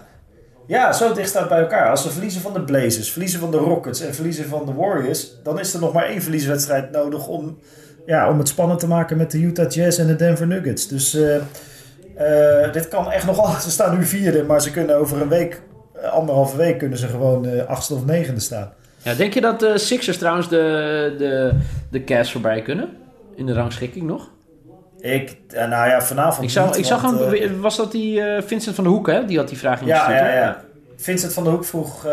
[0.68, 1.90] Ja, zo dicht staat bij elkaar.
[1.90, 5.32] Als ze verliezen van de Blazers, verliezen van de Rockets en verliezen van de Warriors,
[5.44, 7.60] dan is er nog maar één verlieswedstrijd nodig om,
[8.06, 10.88] ja, om het spannend te maken met de Utah Jazz en de Denver Nuggets.
[10.88, 11.36] Dus eh,
[12.20, 13.62] eh, dit kan echt nog al.
[13.62, 15.62] Ze staan nu vierde, maar ze kunnen over een week,
[16.02, 18.74] eh, anderhalve week, kunnen ze gewoon eh, achtste of negende staan.
[19.02, 21.52] Ja, denk je dat de Sixers trouwens de, de,
[21.92, 22.90] de Cavs voorbij kunnen?
[23.36, 24.30] In de rangschikking nog?
[25.00, 26.44] Ik, eh, nou ja, vanavond.
[26.44, 28.90] Ik, zou, niet, ik zag want, hem, eh, was dat die eh, Vincent van de
[28.90, 29.26] Hoek, hè?
[29.26, 30.20] Die had die vraag Ja, ingestuurd.
[30.20, 30.40] ja, hè?
[30.40, 30.62] ja.
[30.98, 32.06] Vincent van der Hoek vroeg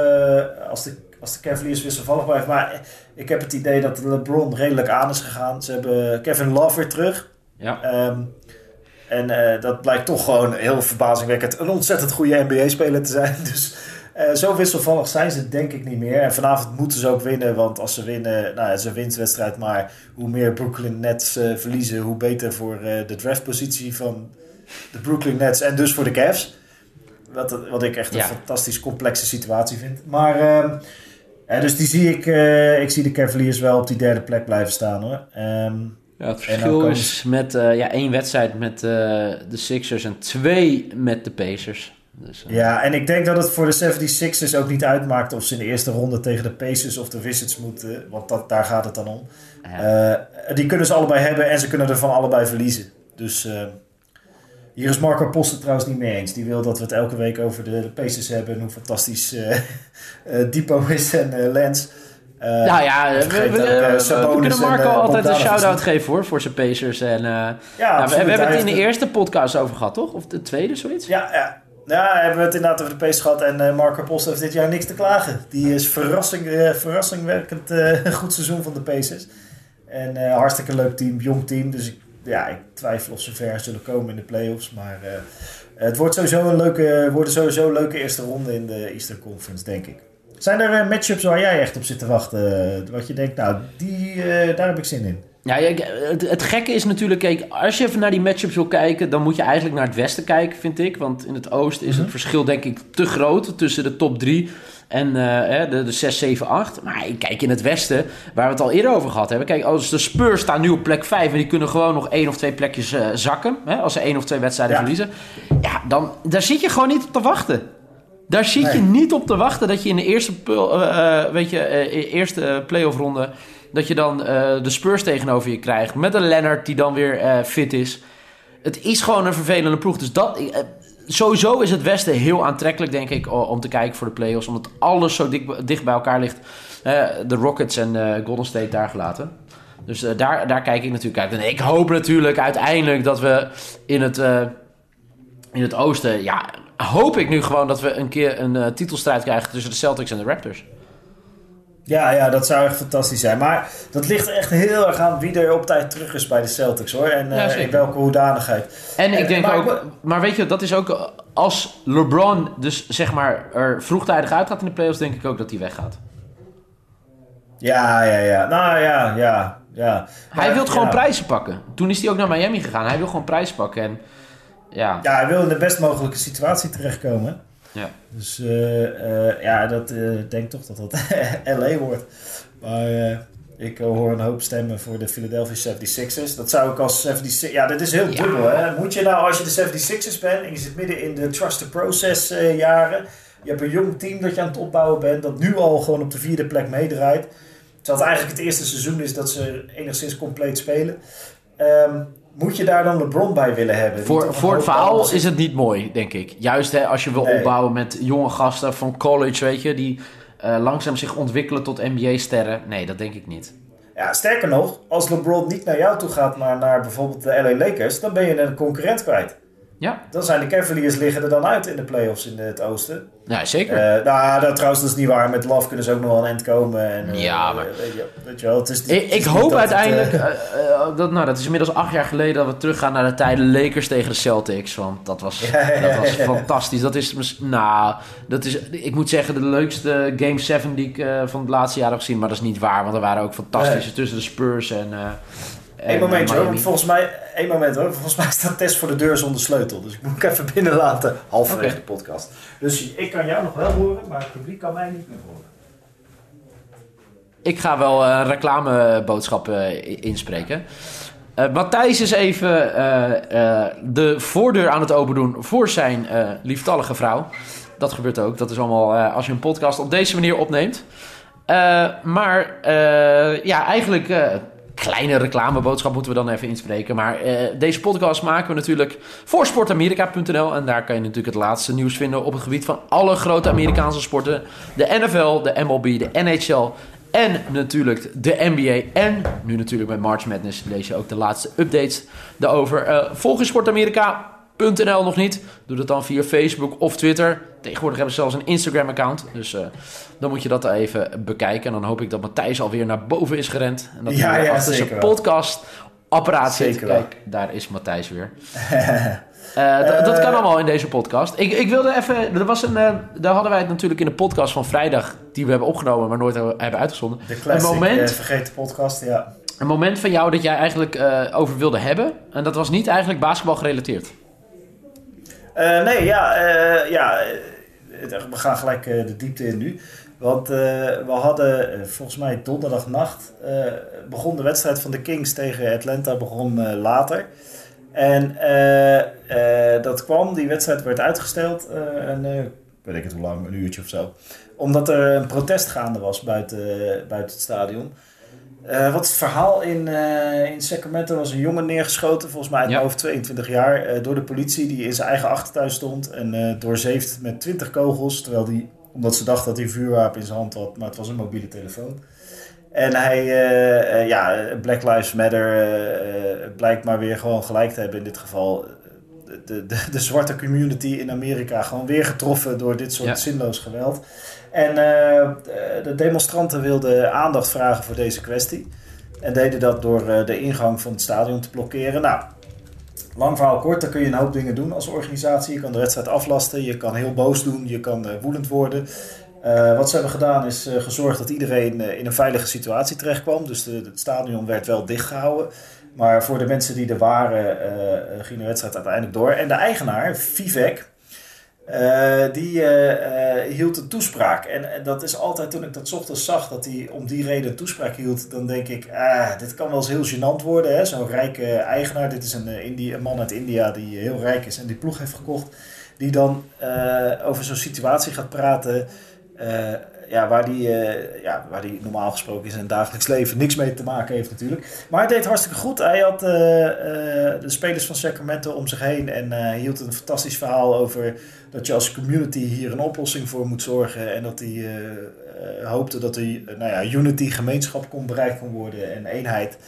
[0.70, 2.48] als, de, als de Cavaliers wisselvallig blijven.
[2.48, 2.80] Maar
[3.14, 5.62] ik heb het idee dat LeBron redelijk aan is gegaan.
[5.62, 7.28] Ze hebben Kevin Love weer terug.
[7.56, 7.82] Ja.
[7.82, 8.20] Ehm,
[9.08, 13.36] en dat blijkt toch gewoon heel verbazingwekkend een ontzettend goede NBA-speler te zijn.
[13.52, 13.76] Dus
[14.16, 16.20] eh, zo wisselvallig zijn ze denk ik niet meer.
[16.20, 17.54] En vanavond moeten ze ook winnen.
[17.54, 19.56] Want als ze winnen, nou ja, ze wint de wedstrijd.
[19.56, 24.30] Maar hoe meer Brooklyn Nets eh, verliezen, hoe beter voor eh, de draftpositie van
[24.92, 25.60] de Brooklyn Nets.
[25.60, 26.54] En dus voor de Cavs.
[27.32, 30.00] Wat, wat ik echt een fantastisch complexe situatie vind.
[30.06, 30.40] Maar
[31.46, 34.44] ehm, dus die zie ik, eh, ik zie de Cavaliers wel op die derde plek
[34.44, 35.26] blijven staan hoor.
[35.32, 35.74] Ehm,
[36.18, 38.80] Ja, het En verschil komen- is met eh, ja, één wedstrijd met eh,
[39.50, 41.94] de Sixers en twee met de Pacers.
[42.18, 45.44] Dus, eh, Ja, en ik denk dat het voor de 76ers ook niet uitmaakt of
[45.44, 48.06] ze in de eerste ronde tegen de Pacers of de Wizards moeten.
[48.10, 49.26] Want dat, daar gaat het dan om.
[49.62, 50.18] ja.
[50.18, 52.84] Eh, die kunnen ze allebei hebben en ze kunnen er van allebei verliezen.
[53.14, 53.62] Dus eh,
[54.74, 56.32] hier is Marco Post het trouwens niet mee eens.
[56.32, 59.34] Die wil dat we het elke week over de, de Pacers hebben en hoe fantastisch
[59.34, 59.56] eh
[60.40, 61.88] eh, Depot is en Lens.
[62.38, 67.00] Eh, nou ja, we, kunnen en, Marco altijd een shout-out geven hoor, voor zijn Pacers.
[67.00, 67.48] En, eh,
[67.78, 70.12] ja, nou, we, hebben het in de eerste podcast over gehad, toch?
[70.12, 71.06] Of de tweede, zoiets?
[71.06, 71.62] Ja, ja.
[71.86, 73.42] Ja, hebben we het inderdaad over de Pacers gehad.
[73.42, 75.40] En eh, Marco Post heeft dit jaar niks te klagen.
[75.48, 76.46] Die is verrassing,
[77.66, 79.26] een goed seizoen van de Pacers.
[79.86, 81.70] En hartstikke leuk team, jong team.
[81.70, 84.70] Dus ik, ja, ik twijfel of ze ver zullen komen in de playoffs.
[84.70, 84.98] Maar
[85.74, 89.64] het wordt sowieso een leuke, worden sowieso een leuke eerste ronde in de Eastern Conference,
[89.64, 89.96] denk ik.
[90.38, 92.90] Zijn er matchups waar jij echt op zit te wachten?
[92.90, 95.24] wat je denkt, nou, die, daar heb ik zin in.
[95.46, 95.54] Ja,
[96.10, 99.22] het, het gekke is natuurlijk, kijk, als je even naar die matchups wil kijken, dan
[99.22, 100.96] moet je eigenlijk naar het westen kijken, vind ik.
[100.96, 102.10] Want in het oosten is het Mhm.
[102.10, 104.50] verschil denk ik te groot tussen de top 3
[104.88, 106.82] en eh, de, de 6, 7, 8.
[106.82, 108.04] Maar kijk, in het westen,
[108.34, 109.46] waar we het al eerder over gehad hebben.
[109.46, 112.28] Kijk, als de Spurs staan nu op plek 5 en die kunnen gewoon nog één
[112.28, 113.56] of twee plekjes eh, zakken.
[113.64, 114.82] Hè, als ze één of twee wedstrijden Ja.
[114.82, 115.10] verliezen.
[115.62, 117.62] Ja, dan, daar zit je gewoon niet op te wachten.
[118.28, 121.58] Daar zit je niet op te wachten dat je in de eerste, eh, weet je,
[121.58, 123.30] eh, eerste playoff ronde...
[123.76, 125.94] dat je dan eh, de Spurs tegenover je krijgt...
[125.94, 128.00] met een Leonard die dan weer eh, fit is.
[128.62, 129.96] Het is gewoon een vervelende ploeg.
[129.96, 130.60] Dus dat, eh,
[131.06, 133.32] sowieso is het Westen heel aantrekkelijk, denk ik...
[133.32, 134.46] om te kijken voor de playoffs.
[134.46, 135.28] Omdat alles zo
[135.64, 136.38] dicht bij elkaar ligt.
[137.26, 139.30] De Rockets en Golden State daar gelaten.
[139.84, 141.32] Dus daar, daar kijk ik natuurlijk uit.
[141.32, 143.48] En ik hoop natuurlijk uiteindelijk dat we
[143.86, 144.18] in het...
[145.52, 146.44] in het oosten, ja,
[146.76, 150.18] hoop ik nu gewoon dat we een keer een titelstrijd krijgen tussen de Celtics en
[150.18, 150.64] de Raptors.
[151.88, 153.38] Ja, ja, dat zou echt fantastisch zijn.
[153.38, 156.46] Maar dat ligt echt heel erg aan wie er op tijd terug is bij de
[156.46, 157.06] Celtics hoor.
[157.08, 158.94] En eh, Ja, in welke hoedanigheid.
[158.96, 162.88] En ik En- denk maar- ook, maar weet je, dat is ook als LeBron dus
[162.88, 165.98] zeg maar er vroegtijdig uitgaat in de playoffs, denk ik ook dat hij weggaat.
[167.58, 168.46] Ja, ja, ja.
[168.46, 170.06] Nou ja, ja, ja.
[170.30, 170.88] Hij wil gewoon ja.
[170.90, 171.60] prijzen pakken.
[171.74, 172.86] Toen is hij ook naar Miami gegaan.
[172.86, 173.82] Hij wil gewoon prijzen pakken.
[173.82, 174.00] En
[174.70, 177.40] ja, Ja, hij wil in de best mogelijke situatie terechtkomen.
[177.72, 177.90] Ja.
[178.08, 180.92] Dus eh, eh, ja, dat eh, ik denk toch dat dat
[181.58, 182.04] LA wordt.
[182.60, 183.26] Maar
[183.56, 186.36] ik hoor een hoop stemmen voor de Philadelphia 76ers.
[186.36, 187.52] Dat zou ik als 76...
[187.52, 188.22] Ja, dat is heel Ja.
[188.22, 188.48] dubbel.
[188.48, 188.78] Hè?
[188.78, 191.58] Moet je nou, als je de 76ers bent en je zit midden in de trust
[191.58, 193.04] the process jaren...
[193.42, 195.22] Je hebt een jong team dat je aan het opbouwen bent...
[195.22, 197.26] dat nu al gewoon op de vierde plek meedraait.
[197.80, 200.96] Terwijl het eigenlijk het eerste seizoen is dat ze enigszins compleet spelen.
[201.56, 202.02] Ehm,
[202.38, 204.04] moet je daar dan LeBron bij willen hebben?
[204.04, 206.34] Voor, voor het verhaal is het niet mooi, denk ik.
[206.38, 207.36] Juist hè, als je wil Nee.
[207.36, 210.00] opbouwen met jonge gasten van college, weet je, die
[210.36, 212.60] eh, langzaam zich ontwikkelen tot NBA-sterren.
[212.68, 213.54] Nee, dat denk ik niet.
[213.94, 217.56] Ja, sterker nog, als LeBron niet naar jou toe gaat, maar naar bijvoorbeeld de LA
[217.66, 219.36] Lakers, dan ben je een concurrent kwijt.
[219.78, 220.02] Ja.
[220.10, 223.08] Dan zijn de Cavaliers liggen er dan uit in de playoffs in het oosten.
[223.26, 223.98] Ja, zeker.
[223.98, 225.30] Uh, nou, dat trouwens dat is niet waar.
[225.30, 226.92] Met Love kunnen ze ook nog wel een end komen.
[226.92, 227.64] En, uh, ja, maar...
[227.64, 230.12] Weet je, weet je wel, het is, ik, hoop dat uiteindelijk...
[230.12, 233.14] Het, uh, dat, nou, dat is inmiddels acht jaar geleden dat we teruggaan naar de
[233.14, 234.74] tijden Lakers tegen de Celtics.
[234.74, 236.80] Want dat was, Ja, ja, dat was fantastisch.
[236.80, 237.94] Dat is, nou,
[238.28, 241.80] dat is, ik moet zeggen, de leukste Game 7 die ik eh, van het laatste
[241.80, 242.18] jaar heb gezien.
[242.18, 244.88] Maar dat is niet waar, want er waren ook fantastische tussen de Spurs en...
[245.76, 246.46] eh Eén momentje eh, hoor, Miami.
[246.46, 249.80] want volgens mij, één moment hoor, volgens mij staat Tess voor de deur zonder sleutel.
[249.80, 252.30] Dus ik moet hem even binnenlaten, halverwege de podcast.
[252.60, 255.44] Dus ik kan jou nog wel horen, maar het publiek kan mij niet meer horen.
[257.42, 260.64] Ik ga wel eh, een reclameboodschap eh, inspreken.
[261.34, 266.28] Eh, Matthijs is even eh, eh, de voordeur aan het open doen voor zijn eh,
[266.42, 267.26] lieftallige vrouw.
[267.78, 268.38] Dat gebeurt ook.
[268.38, 270.84] Dat is allemaal eh, als je een podcast op deze manier opneemt.
[271.46, 274.26] Eh, maar eh, ja, eigenlijk eh
[274.86, 276.94] kleine reclameboodschap moeten we dan even inspreken.
[276.96, 280.54] Maar eh, deze podcast maken we natuurlijk voor sportamerika.nl.
[280.54, 283.48] En daar kan je natuurlijk het laatste nieuws vinden op het gebied van alle grote
[283.48, 284.42] Amerikaanse sporten.
[284.74, 286.72] De NFL, de MLB, de NHL
[287.10, 289.00] en natuurlijk de NBA.
[289.00, 292.04] En nu natuurlijk met March Madness lees je ook de laatste updates
[292.36, 292.82] daarover.
[292.82, 295.42] Eh volg je sportamerika.nl nog niet?
[295.66, 297.42] Doe dat dan via Facebook of Twitter.
[297.60, 299.24] Tegenwoordig hebben ze zelfs een Instagram-account.
[299.32, 299.66] Dus eh,
[300.18, 301.66] dan moet je dat even bekijken.
[301.66, 303.90] En dan hoop ik dat Matthijs alweer naar boven is gerend.
[303.98, 306.78] En dat Ja, hij ja, achter zijn podcast-apparaat zit.
[306.78, 308.30] Kijk, daar is Matthijs weer.
[309.54, 311.34] Eh, dat kan allemaal in deze podcast.
[311.38, 312.34] Ik, ik wilde even.
[312.34, 315.16] Er was een, eh, daar hadden wij het natuurlijk in de podcast van vrijdag.
[315.32, 317.18] die we hebben opgenomen, maar nooit hebben uitgezonden.
[317.26, 319.32] De classic, een, moment, vergeten podcast, ja.
[319.58, 320.98] een moment van jou dat jij eigenlijk
[321.32, 322.12] over wilde hebben.
[322.30, 324.12] En dat was niet eigenlijk basketbal gerelateerd.
[325.56, 329.80] Eh, nee, ja, eh, ja eh, we gaan gelijk de diepte in nu.
[330.18, 333.32] Want we hadden volgens mij donderdagnacht
[334.08, 337.26] begon de wedstrijd van de Kings tegen Atlanta begon later.
[337.92, 338.36] En
[339.82, 341.68] dat kwam, die wedstrijd werd uitgesteld.
[341.98, 344.14] en, weet ik het hoe lang, een uurtje of zo.
[344.56, 346.58] Omdat er een protest gaande was buiten,
[347.08, 347.92] buiten het stadion.
[348.66, 352.60] Eh, wat is het verhaal in, eh, in Sacramento was een jongen neergeschoten, volgens mij
[352.60, 352.80] uit Ja.
[352.80, 357.18] hoofd 22 jaar, eh, door de politie die in zijn eigen achtertuin stond en doorzeefd
[357.22, 360.54] met 20 kogels, terwijl die, omdat ze dacht dat hij een vuurwapen in zijn hand
[360.54, 361.98] had, maar het was een mobiele telefoon.
[362.72, 363.24] En hij,
[364.06, 368.64] ja, Black Lives Matter blijkt maar weer gewoon gelijk te hebben in dit geval.
[369.44, 373.14] De, de, de zwarte community in Amerika gewoon weer getroffen door dit soort Ja.
[373.14, 374.04] zinloos geweld.
[374.56, 375.30] En eh,
[375.84, 378.68] de demonstranten wilden aandacht vragen voor deze kwestie.
[379.20, 382.02] En deden dat door eh, de ingang van het stadion te blokkeren.
[382.02, 382.22] Nou,
[383.16, 385.54] lang verhaal kort, dan kun je een hoop dingen doen als organisatie.
[385.54, 388.86] Je kan de wedstrijd aflasten, je kan heel boos doen, je kan eh, woedend worden.
[389.42, 392.96] Eh, wat ze hebben gedaan is eh, gezorgd dat iedereen eh, in een veilige situatie
[392.96, 393.46] terechtkwam.
[393.46, 395.48] Dus de, het stadion werd wel dichtgehouden.
[395.96, 399.30] Maar voor de mensen die er waren, eh, eh, ging de wedstrijd uiteindelijk door.
[399.30, 400.88] En de eigenaar, Vivek,
[401.66, 404.44] eh, die eh, eh, hield een toespraak.
[404.44, 407.56] En, dat is altijd toen ik dat ochtends zag, dat hij om die reden een
[407.56, 410.86] toespraak hield, dan denk ik, ah, dit kan wel eens heel gênant worden.
[410.86, 414.66] Zo'n rijke eigenaar, dit is een, Indi- man uit India die heel rijk is en
[414.66, 415.56] die ploeg heeft gekocht,
[415.96, 416.44] die dan
[417.24, 418.86] over zo'n situatie gaat praten.
[420.08, 423.82] Ja, waar die, eh, ja, die normaal gesproken in zijn dagelijks leven niks mee te
[423.82, 424.86] maken heeft natuurlijk.
[424.90, 425.78] Maar hij deed hartstikke goed.
[425.78, 430.38] Hij had eh, eh, de spelers van Sacramento om zich heen en hield een fantastisch
[430.38, 431.14] verhaal over
[431.50, 434.14] dat je als community hier een oplossing voor moet zorgen.
[434.14, 434.68] En dat hij
[435.64, 439.58] hoopte dat er nou ja, unity, gemeenschap kon bereikt kon worden en eenheid.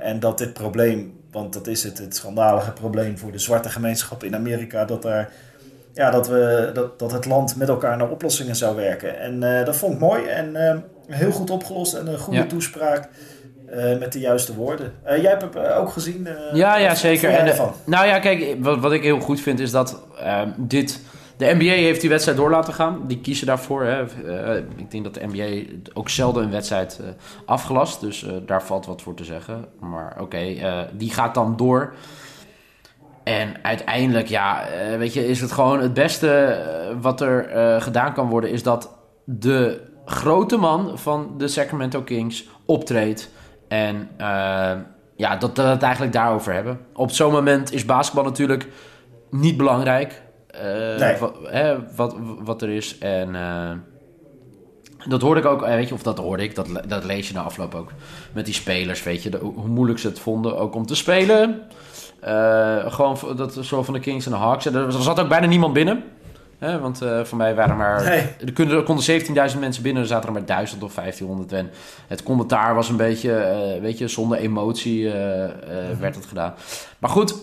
[0.00, 4.24] En dat dit probleem, want dat is het, het schandalige probleem voor de zwarte gemeenschap
[4.24, 5.30] in Amerika, dat, daar,
[5.96, 9.20] ja, dat, we, dat, dat het land met elkaar naar oplossingen zou werken.
[9.20, 10.76] En eh, dat vond ik mooi en eh,
[11.08, 12.46] heel goed opgelost en een goede Ja.
[12.46, 13.08] toespraak.
[13.66, 14.92] eh, met de juiste woorden.
[15.04, 16.28] Jij hebt het ook gezien.
[16.52, 17.30] Ja, ja, zeker.
[17.30, 21.00] En, nou ja, kijk, wat, wat ik heel goed vind is dat ehm, dit...
[21.36, 23.00] De NBA heeft die wedstrijd door laten gaan.
[23.06, 23.84] Die kiezen daarvoor.
[23.84, 24.02] Hè.
[24.76, 27.06] Ik denk dat de NBA ook zelden een wedstrijd eh,
[27.46, 28.00] afgelast.
[28.00, 29.64] Dus daar valt wat voor te zeggen.
[29.80, 30.38] Maar oké,
[30.92, 31.94] die gaat dan door.
[33.26, 37.82] En uiteindelijk, ja, eh, weet je, is het gewoon het beste eh, wat er eh,
[37.82, 38.50] gedaan kan worden...
[38.50, 43.30] is dat de grote man van de Sacramento Kings optreedt.
[43.68, 44.08] En
[45.16, 46.80] ja, dat we het eigenlijk daarover hebben.
[46.94, 48.68] Op zo'n moment is basketbal natuurlijk
[49.30, 50.22] niet belangrijk.
[50.98, 51.16] Nee.
[51.16, 52.98] wat, hè, wat, wat er is.
[52.98, 53.34] En
[55.04, 57.34] dat hoorde ik ook, eh, weet je, of dat hoorde ik, dat, dat lees je
[57.34, 57.90] na afloop ook.
[58.32, 61.62] Met die spelers, weet je, de- hoe moeilijk ze het vonden ook om te spelen.
[62.20, 64.66] Eh, gewoon dat zo van de Kings en de Hawks.
[64.66, 66.04] Er zat ook bijna niemand binnen.
[66.58, 68.04] Hè, want eh, voor mij waren er maar.
[68.04, 68.22] Nee.
[68.46, 69.04] Er konden, konden
[69.50, 71.52] 17.000 mensen binnen, er zaten er maar 1000 of 1500.
[71.52, 71.70] En
[72.06, 75.48] het commentaar was een beetje, weet je, zonder emotie eh,
[76.00, 76.54] werd het gedaan.
[76.98, 77.34] Maar goed,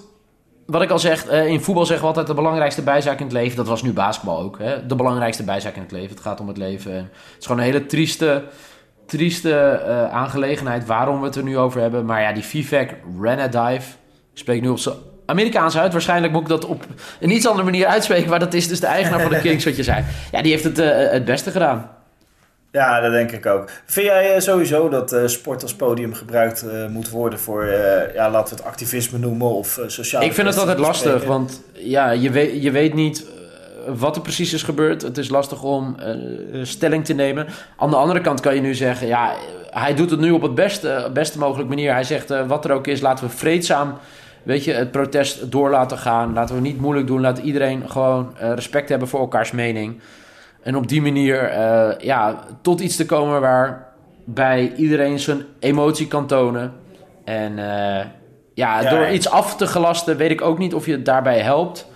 [0.66, 3.34] wat ik al zeg, eh, in voetbal zeggen we altijd de belangrijkste bijzaak in het
[3.34, 3.57] leven.
[3.57, 4.59] Dat was nu basketbal ook.
[4.59, 4.86] Hè?
[4.86, 6.09] De belangrijkste bijzaak in het leven.
[6.09, 6.91] Het gaat om het leven.
[6.91, 8.43] En het is gewoon een hele trieste,
[9.05, 12.05] trieste eh, aangelegenheid waarom we het er nu over hebben.
[12.05, 13.91] Maar ja, die Vivek Ranadive,
[14.32, 14.95] ik spreek nu op zijn
[15.26, 15.91] Amerikaans uit.
[15.91, 16.86] Waarschijnlijk moet ik dat op
[17.20, 18.30] een iets andere manier uitspreken.
[18.30, 20.03] Maar dat is dus de eigenaar van de Kings, wat je zei.
[20.32, 21.89] Ja, die heeft het uh, het beste gedaan.
[22.74, 23.70] Ja, dat denk ik ook.
[23.86, 28.30] Vind jij sowieso dat uh, sport als podium gebruikt uh, moet worden voor, uh, ja,
[28.30, 30.26] laten we het activisme noemen of sociale...
[30.26, 33.26] Ik vind het altijd lastig, want ja, je weet, je weet niet
[33.88, 35.02] wat er precies is gebeurd.
[35.02, 35.96] Het is lastig om
[36.64, 37.48] stelling te nemen.
[37.78, 39.34] Aan de andere kant kan je nu zeggen, ja,
[39.70, 41.94] hij doet het nu op het beste, beste mogelijke manier.
[41.94, 43.98] Hij zegt, wat er ook is, laten we vreedzaam
[44.44, 46.34] weet je, het protest door laten gaan.
[46.34, 47.22] Laten we niet moeilijk doen.
[47.22, 50.00] Laat iedereen gewoon respect hebben voor elkaars mening.
[50.64, 56.28] En op die manier uh, ja, tot iets te komen waarbij iedereen zijn emotie kan
[56.28, 56.74] tonen.
[57.26, 60.91] En uh, ja, ja, door iets af te gelasten weet ik ook niet of je
[60.91, 61.88] het daarbij helpt.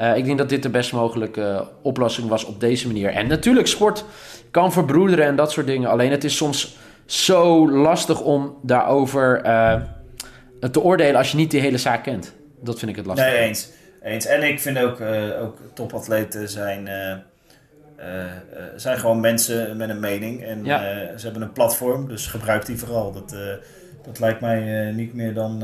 [0.00, 3.10] Uh, ik denk dat dit de best mogelijke oplossing was op deze manier.
[3.10, 4.04] En natuurlijk, sport
[4.50, 5.90] kan verbroederen en dat soort dingen.
[5.90, 9.42] Alleen het is soms zo lastig om daarover
[10.70, 12.34] te oordelen als je niet die hele zaak kent.
[12.60, 13.26] Dat vind ik het lastig.
[13.26, 13.70] Nee, eens.
[14.02, 14.26] eens.
[14.26, 15.00] En ik vind ook,
[15.40, 16.88] ook topatleten zijn
[18.76, 20.80] zijn gewoon mensen met een mening en ja.
[20.80, 23.12] uh, ze hebben een platform, dus gebruik die vooral.
[23.12, 23.36] Dat,
[24.04, 25.62] dat lijkt mij niet meer dan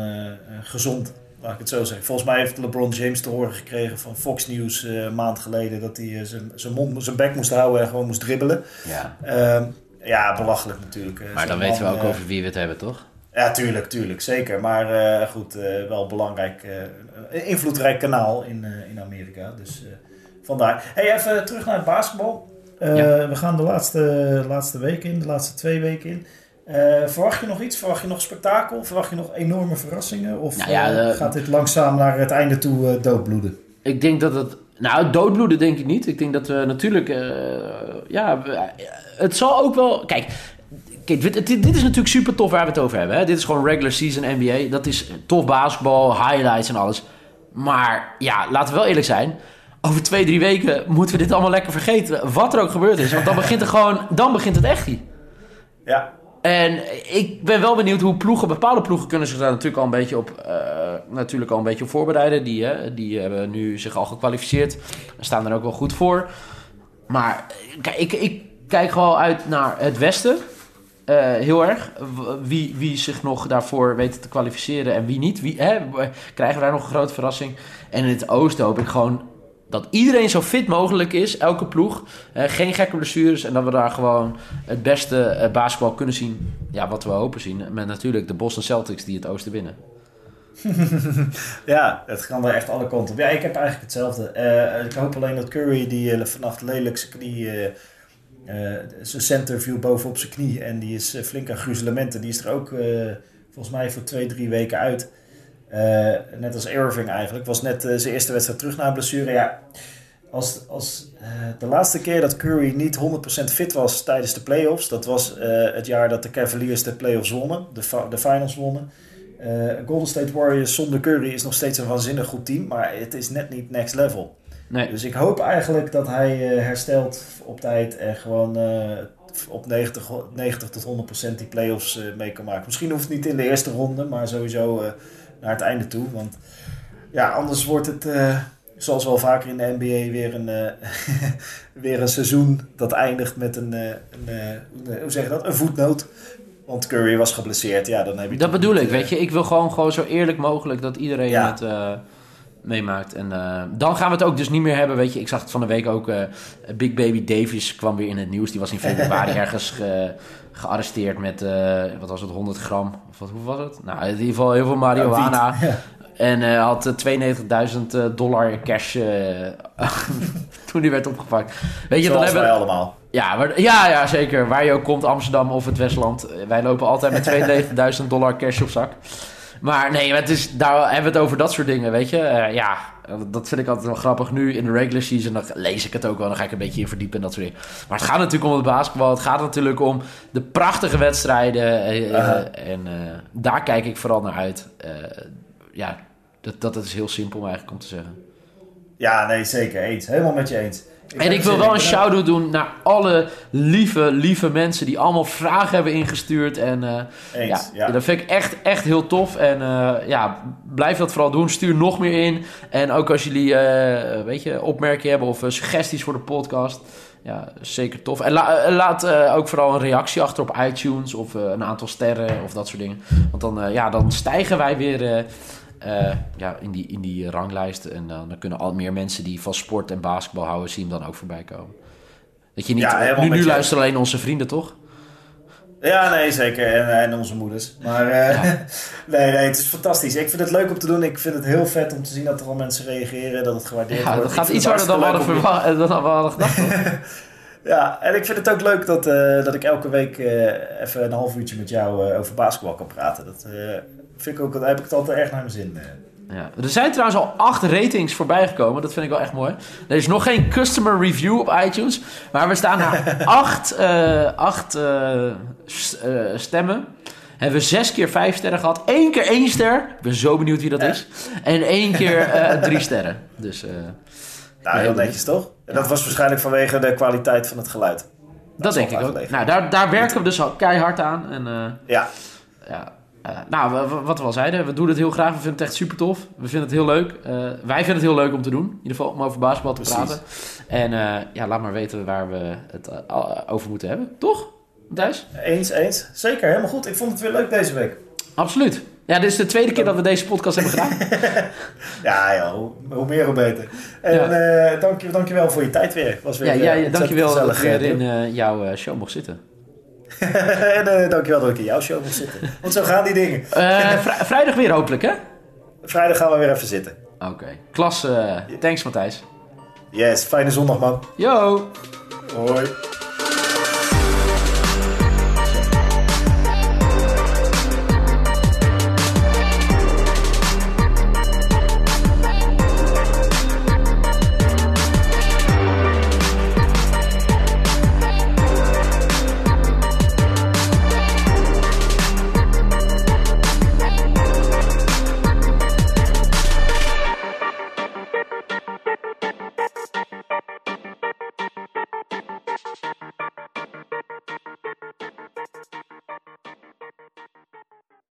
[0.62, 2.07] gezond, laat ik het zo zeggen.
[2.07, 5.97] Volgens mij heeft LeBron James te horen gekregen van Fox News een maand geleden dat
[5.97, 6.24] hij
[6.55, 8.62] zijn mond, zijn bek moest houden en gewoon moest dribbelen.
[8.84, 9.64] Ja, ehm,
[10.03, 11.22] ja belachelijk natuurlijk.
[11.34, 13.07] Maar dan weten we ook over wie we het hebben, toch?
[13.32, 14.61] Ja, tuurlijk, tuurlijk, zeker.
[14.61, 15.55] Maar goed,
[15.88, 16.66] wel belangrijk,
[17.30, 19.53] invloedrijk kanaal in, in Amerika.
[19.57, 19.82] Dus
[20.51, 20.92] vandaar.
[20.94, 22.48] Hey, even terug naar het basketbal.
[22.82, 22.88] Uh,
[23.28, 26.26] We gaan de laatste, laatste week in, de laatste twee weken in.
[26.68, 26.74] Uh,
[27.07, 27.76] verwacht je nog iets?
[27.76, 28.84] Verwacht je nog spektakel?
[28.84, 30.40] Verwacht je nog enorme verrassingen?
[30.40, 33.59] Of nou ja, uh, gaat dit langzaam naar het einde toe doodbloeden?
[33.82, 34.57] Ik denk dat het...
[34.78, 36.07] Nou, doodbloeden denk ik niet.
[36.07, 37.09] Ik denk dat we natuurlijk...
[38.09, 38.42] ja,
[39.16, 40.05] het zal ook wel...
[40.05, 40.26] Kijk,
[41.05, 43.16] Kijk, dit, dit, is natuurlijk super tof waar we het over hebben.
[43.16, 43.24] Hè?
[43.24, 44.70] Dit is gewoon regular season NBA.
[44.70, 47.03] Dat is tof basketbal, highlights en alles.
[47.53, 49.38] Maar ja, laten we wel eerlijk zijn
[49.81, 52.33] over twee, drie weken moeten we dit allemaal lekker vergeten.
[52.33, 53.12] Wat er ook gebeurd is.
[53.12, 54.99] Want dan begint, er gewoon, dan begint het echt hier.
[55.85, 56.12] Ja.
[56.41, 56.81] En
[57.14, 60.18] ik ben wel benieuwd hoe ploegen, bepaalde ploegen kunnen zich daar natuurlijk al een beetje
[60.18, 60.55] op, uh,
[61.09, 62.45] natuurlijk al een beetje op voorbereiden.
[62.45, 64.78] Die, uh, die hebben nu zich al gekwalificeerd.
[65.18, 66.31] Staan er ook wel goed voor.
[67.07, 67.47] Maar
[67.81, 70.37] kijk, ik, ik kijk gewoon uit naar het Westen.
[71.07, 71.91] Uh, heel erg.
[72.43, 75.41] Wie, wie zich nog daarvoor weet te kwalificeren en wie niet.
[75.41, 75.78] Wie, hè,
[76.35, 77.57] krijgen we daar nog een grote verrassing.
[77.91, 79.22] En in het oosten hoop ik gewoon
[79.71, 82.05] dat iedereen zo fit mogelijk is, elke ploeg.
[82.37, 86.55] Uh, geen gekke blessures en dat we daar gewoon het beste uh, basketbal kunnen zien.
[86.71, 87.64] Ja, wat we hopen zien.
[87.73, 89.75] Met natuurlijk de Boston Celtics die het oosten winnen.
[91.66, 93.21] ja, het kan er echt alle kanten op.
[93.21, 94.33] Ja, ik heb eigenlijk hetzelfde.
[94.37, 97.51] Uh, ik hoop alleen dat Curry, die vannacht lelijk zijn knie...
[99.03, 102.21] zijn center viel bovenop zijn knie en die is flink aan gruzelementen.
[102.21, 102.68] Die is er ook
[103.51, 105.11] volgens mij voor twee, drie weken uit.
[105.75, 107.47] Uh, net als Irving eigenlijk.
[107.47, 109.31] Was net uh, zijn eerste wedstrijd terug na een blessure.
[109.31, 109.61] Ja,
[110.31, 114.89] als, als uh, de laatste keer dat Curry niet 100% fit was tijdens de playoffs.
[114.89, 115.37] Dat was
[115.75, 117.66] het jaar dat de Cavaliers de playoffs wonnen.
[117.73, 118.91] De, de finals wonnen.
[119.87, 122.66] Golden State Warriors zonder Curry is nog steeds een waanzinnig goed team.
[122.66, 124.37] Maar het is net niet next level.
[124.68, 124.91] Nee.
[124.91, 127.97] Dus ik hoop eigenlijk dat hij herstelt op tijd.
[127.97, 128.57] En gewoon
[129.49, 130.87] op 90, 90 tot
[131.31, 132.62] 100% die playoffs mee kan maken.
[132.66, 134.05] Misschien hoeft het niet in de eerste ronde.
[134.05, 134.93] Maar sowieso
[135.41, 136.11] naar het einde toe.
[136.12, 136.38] Want
[137.11, 138.36] ja, anders wordt het, uh,
[138.76, 140.88] zoals wel vaker in de NBA, weer een, uh,
[141.82, 143.88] weer een seizoen dat eindigt met een, uh,
[144.26, 146.07] een hoe zeg je dat, een voetnoot.
[146.66, 148.36] Want Curry was geblesseerd, ja, dan heb je...
[148.36, 149.18] Dat bedoel ik, weet je.
[149.18, 151.51] Ik wil gewoon, gewoon zo eerlijk mogelijk dat iedereen ja.
[151.51, 151.61] het
[152.62, 153.14] meemaakt.
[153.14, 154.97] En uh, dan gaan we het ook dus niet meer hebben.
[154.97, 156.09] Weet je, ik zag het van de week ook.
[156.09, 156.22] Uh,
[156.74, 158.51] Big Baby Davis kwam weer in het nieuws.
[158.51, 160.12] Die was in februari ergens ge,
[160.53, 162.94] gearresteerd met, uh, wat was het, 100 gram?
[163.11, 163.84] Of wat, hoe was het?
[163.84, 165.55] Nou, in ieder geval heel veel marihuana.
[165.61, 165.78] Ja,
[166.16, 168.92] en uh, had 92.000 dollar cash
[170.70, 171.61] toen die werd opgepakt.
[171.88, 172.96] Weet je, Zoals dan hebben wij allemaal.
[173.11, 174.48] Ja, maar, ja, ja, zeker.
[174.48, 176.26] Waar je ook komt, Amsterdam of het Westland.
[176.48, 178.92] Wij lopen altijd met 92.000 dollar cash op zak.
[179.61, 182.17] Maar nee, het is, daar hebben we het over dat soort dingen, weet je.
[182.17, 182.79] Uh, ja,
[183.27, 184.33] dat vind ik altijd wel grappig.
[184.33, 186.29] Nu in de regular season, dan lees ik het ook wel.
[186.29, 187.61] Dan ga ik een beetje in verdiepen en dat soort dingen.
[187.89, 189.11] Maar het gaat natuurlijk om het basketbal.
[189.11, 191.93] Het gaat natuurlijk om de prachtige wedstrijden.
[191.93, 192.87] Uh, uh, en
[193.33, 194.67] daar kijk ik vooral naar uit.
[195.73, 195.97] ja,
[196.41, 198.25] dat, dat is heel simpel eigenlijk om te zeggen.
[198.97, 199.83] Ja, nee, zeker.
[199.83, 200.07] Eens.
[200.07, 200.83] Helemaal met je eens.
[201.17, 205.75] En ik wil wel een shout-out doen naar alle lieve, lieve mensen die allemaal vragen
[205.75, 206.59] hebben ingestuurd.
[206.59, 209.37] En uh, ja, ja, dat vind ik echt, echt heel tof.
[209.37, 210.43] En uh, ja,
[210.75, 211.49] blijf dat vooral doen.
[211.49, 212.45] Stuur nog meer in.
[212.71, 216.81] En ook als jullie, uh, weet je, opmerkingen hebben of suggesties voor de podcast.
[217.23, 218.21] Ja, zeker tof.
[218.21, 222.53] En la, laat ook vooral een reactie achter op iTunes of een aantal sterren of
[222.53, 223.03] dat soort dingen.
[223.31, 225.25] Want dan, ja, dan stijgen wij weer
[225.87, 227.85] uh, ja, in, die, in die ranglijst.
[227.85, 231.07] En uh, dan kunnen al meer mensen die van sport en basketbal houden, zien dan
[231.07, 231.74] ook voorbij komen.
[232.55, 232.83] Dat je niet.
[232.83, 234.74] Ja, nu nu luisteren alleen onze vrienden, toch?
[235.81, 236.74] Ja, nee, zeker.
[236.74, 237.76] En, en onze moeders.
[237.83, 238.43] Maar uh,
[239.07, 240.16] nee, nee, het is fantastisch.
[240.16, 241.03] Ik vind het leuk om te doen.
[241.03, 243.45] Ik vind het heel vet om te zien dat er al mensen reageren.
[243.45, 244.22] Dat het gewaardeerd ja, wordt.
[244.22, 246.59] Dat gaat iets harder dan we hadden, dan we hadden gedacht.
[247.65, 251.05] ja, en ik vind het ook leuk dat, uh, dat ik elke week uh, even
[251.05, 253.25] een half uurtje met jou over basketbal kan praten.
[253.25, 253.47] Dat
[254.17, 255.77] vind ik ook, heb ik het altijd erg naar mijn zin.
[255.77, 256.37] Eh.
[256.37, 256.51] Ja.
[256.63, 258.83] Er zijn trouwens al acht ratings voorbij gekomen.
[258.83, 259.55] Dat vind ik wel echt mooi.
[259.89, 262.01] Er is nog geen customer review op iTunes.
[262.33, 263.79] Maar we staan na acht,
[264.37, 264.79] acht
[266.35, 266.85] stemmen.
[267.37, 268.83] Hebben we zes keer vijf sterren gehad.
[268.87, 269.89] Eén keer één ster.
[269.97, 271.07] Ik ben zo benieuwd wie dat is.
[271.43, 272.29] En één keer
[272.63, 273.17] drie sterren.
[273.37, 273.65] Dus,
[274.63, 275.51] nou, heel netjes toch?
[275.71, 277.99] En dat was waarschijnlijk vanwege de kwaliteit van het geluid.
[277.99, 278.09] Dat,
[278.57, 279.31] dat denk ik ook.
[279.31, 281.31] Nou, daar, daar werken we dus al keihard aan.
[281.31, 281.45] En,
[281.87, 282.09] ja.
[282.68, 282.93] ja.
[283.27, 285.29] Uh, nou, wat we al zeiden, we doen het heel graag.
[285.29, 286.18] We vinden het echt super tof.
[286.18, 287.12] We vinden het heel leuk.
[287.12, 287.33] Uh,
[287.64, 288.64] wij vinden het heel leuk om te doen.
[288.64, 290.18] In ieder geval om over basketbal te praten.
[290.66, 290.91] En
[291.33, 292.91] ja, laat maar weten waar we het
[293.49, 294.11] over moeten hebben.
[294.18, 294.49] Toch,
[294.95, 295.27] Thijs?
[295.43, 296.09] Eens, eens.
[296.12, 296.87] Zeker, helemaal goed.
[296.87, 297.97] Ik vond het weer leuk deze week.
[298.35, 298.83] Absoluut.
[299.11, 300.99] Ja, dit is de tweede keer dat we deze podcast hebben gedaan.
[302.03, 303.69] ja, ja hoe, hoe, meer hoe beter.
[304.01, 304.77] En ja.
[304.77, 306.19] dank, je, dank je wel voor je tijd weer.
[306.23, 309.41] Was weer ja, ja, dank je wel dat ik weer in jouw show mocht zitten.
[310.77, 312.41] en uh, dankjewel dat ik in jouw show mocht zitten.
[312.61, 313.41] Want zo gaan die dingen.
[313.57, 315.13] Uh, vrijdag weer hopelijk, hè?
[315.83, 316.97] Vrijdag gaan we weer even zitten.
[317.19, 317.31] Oké.
[317.31, 317.59] Okay.
[317.73, 318.43] Klasse.
[318.61, 319.25] Thanks, Matthijs.
[319.91, 321.03] Yes, fijne zondag, man.
[321.17, 321.71] Yo.
[322.35, 322.67] Hoi.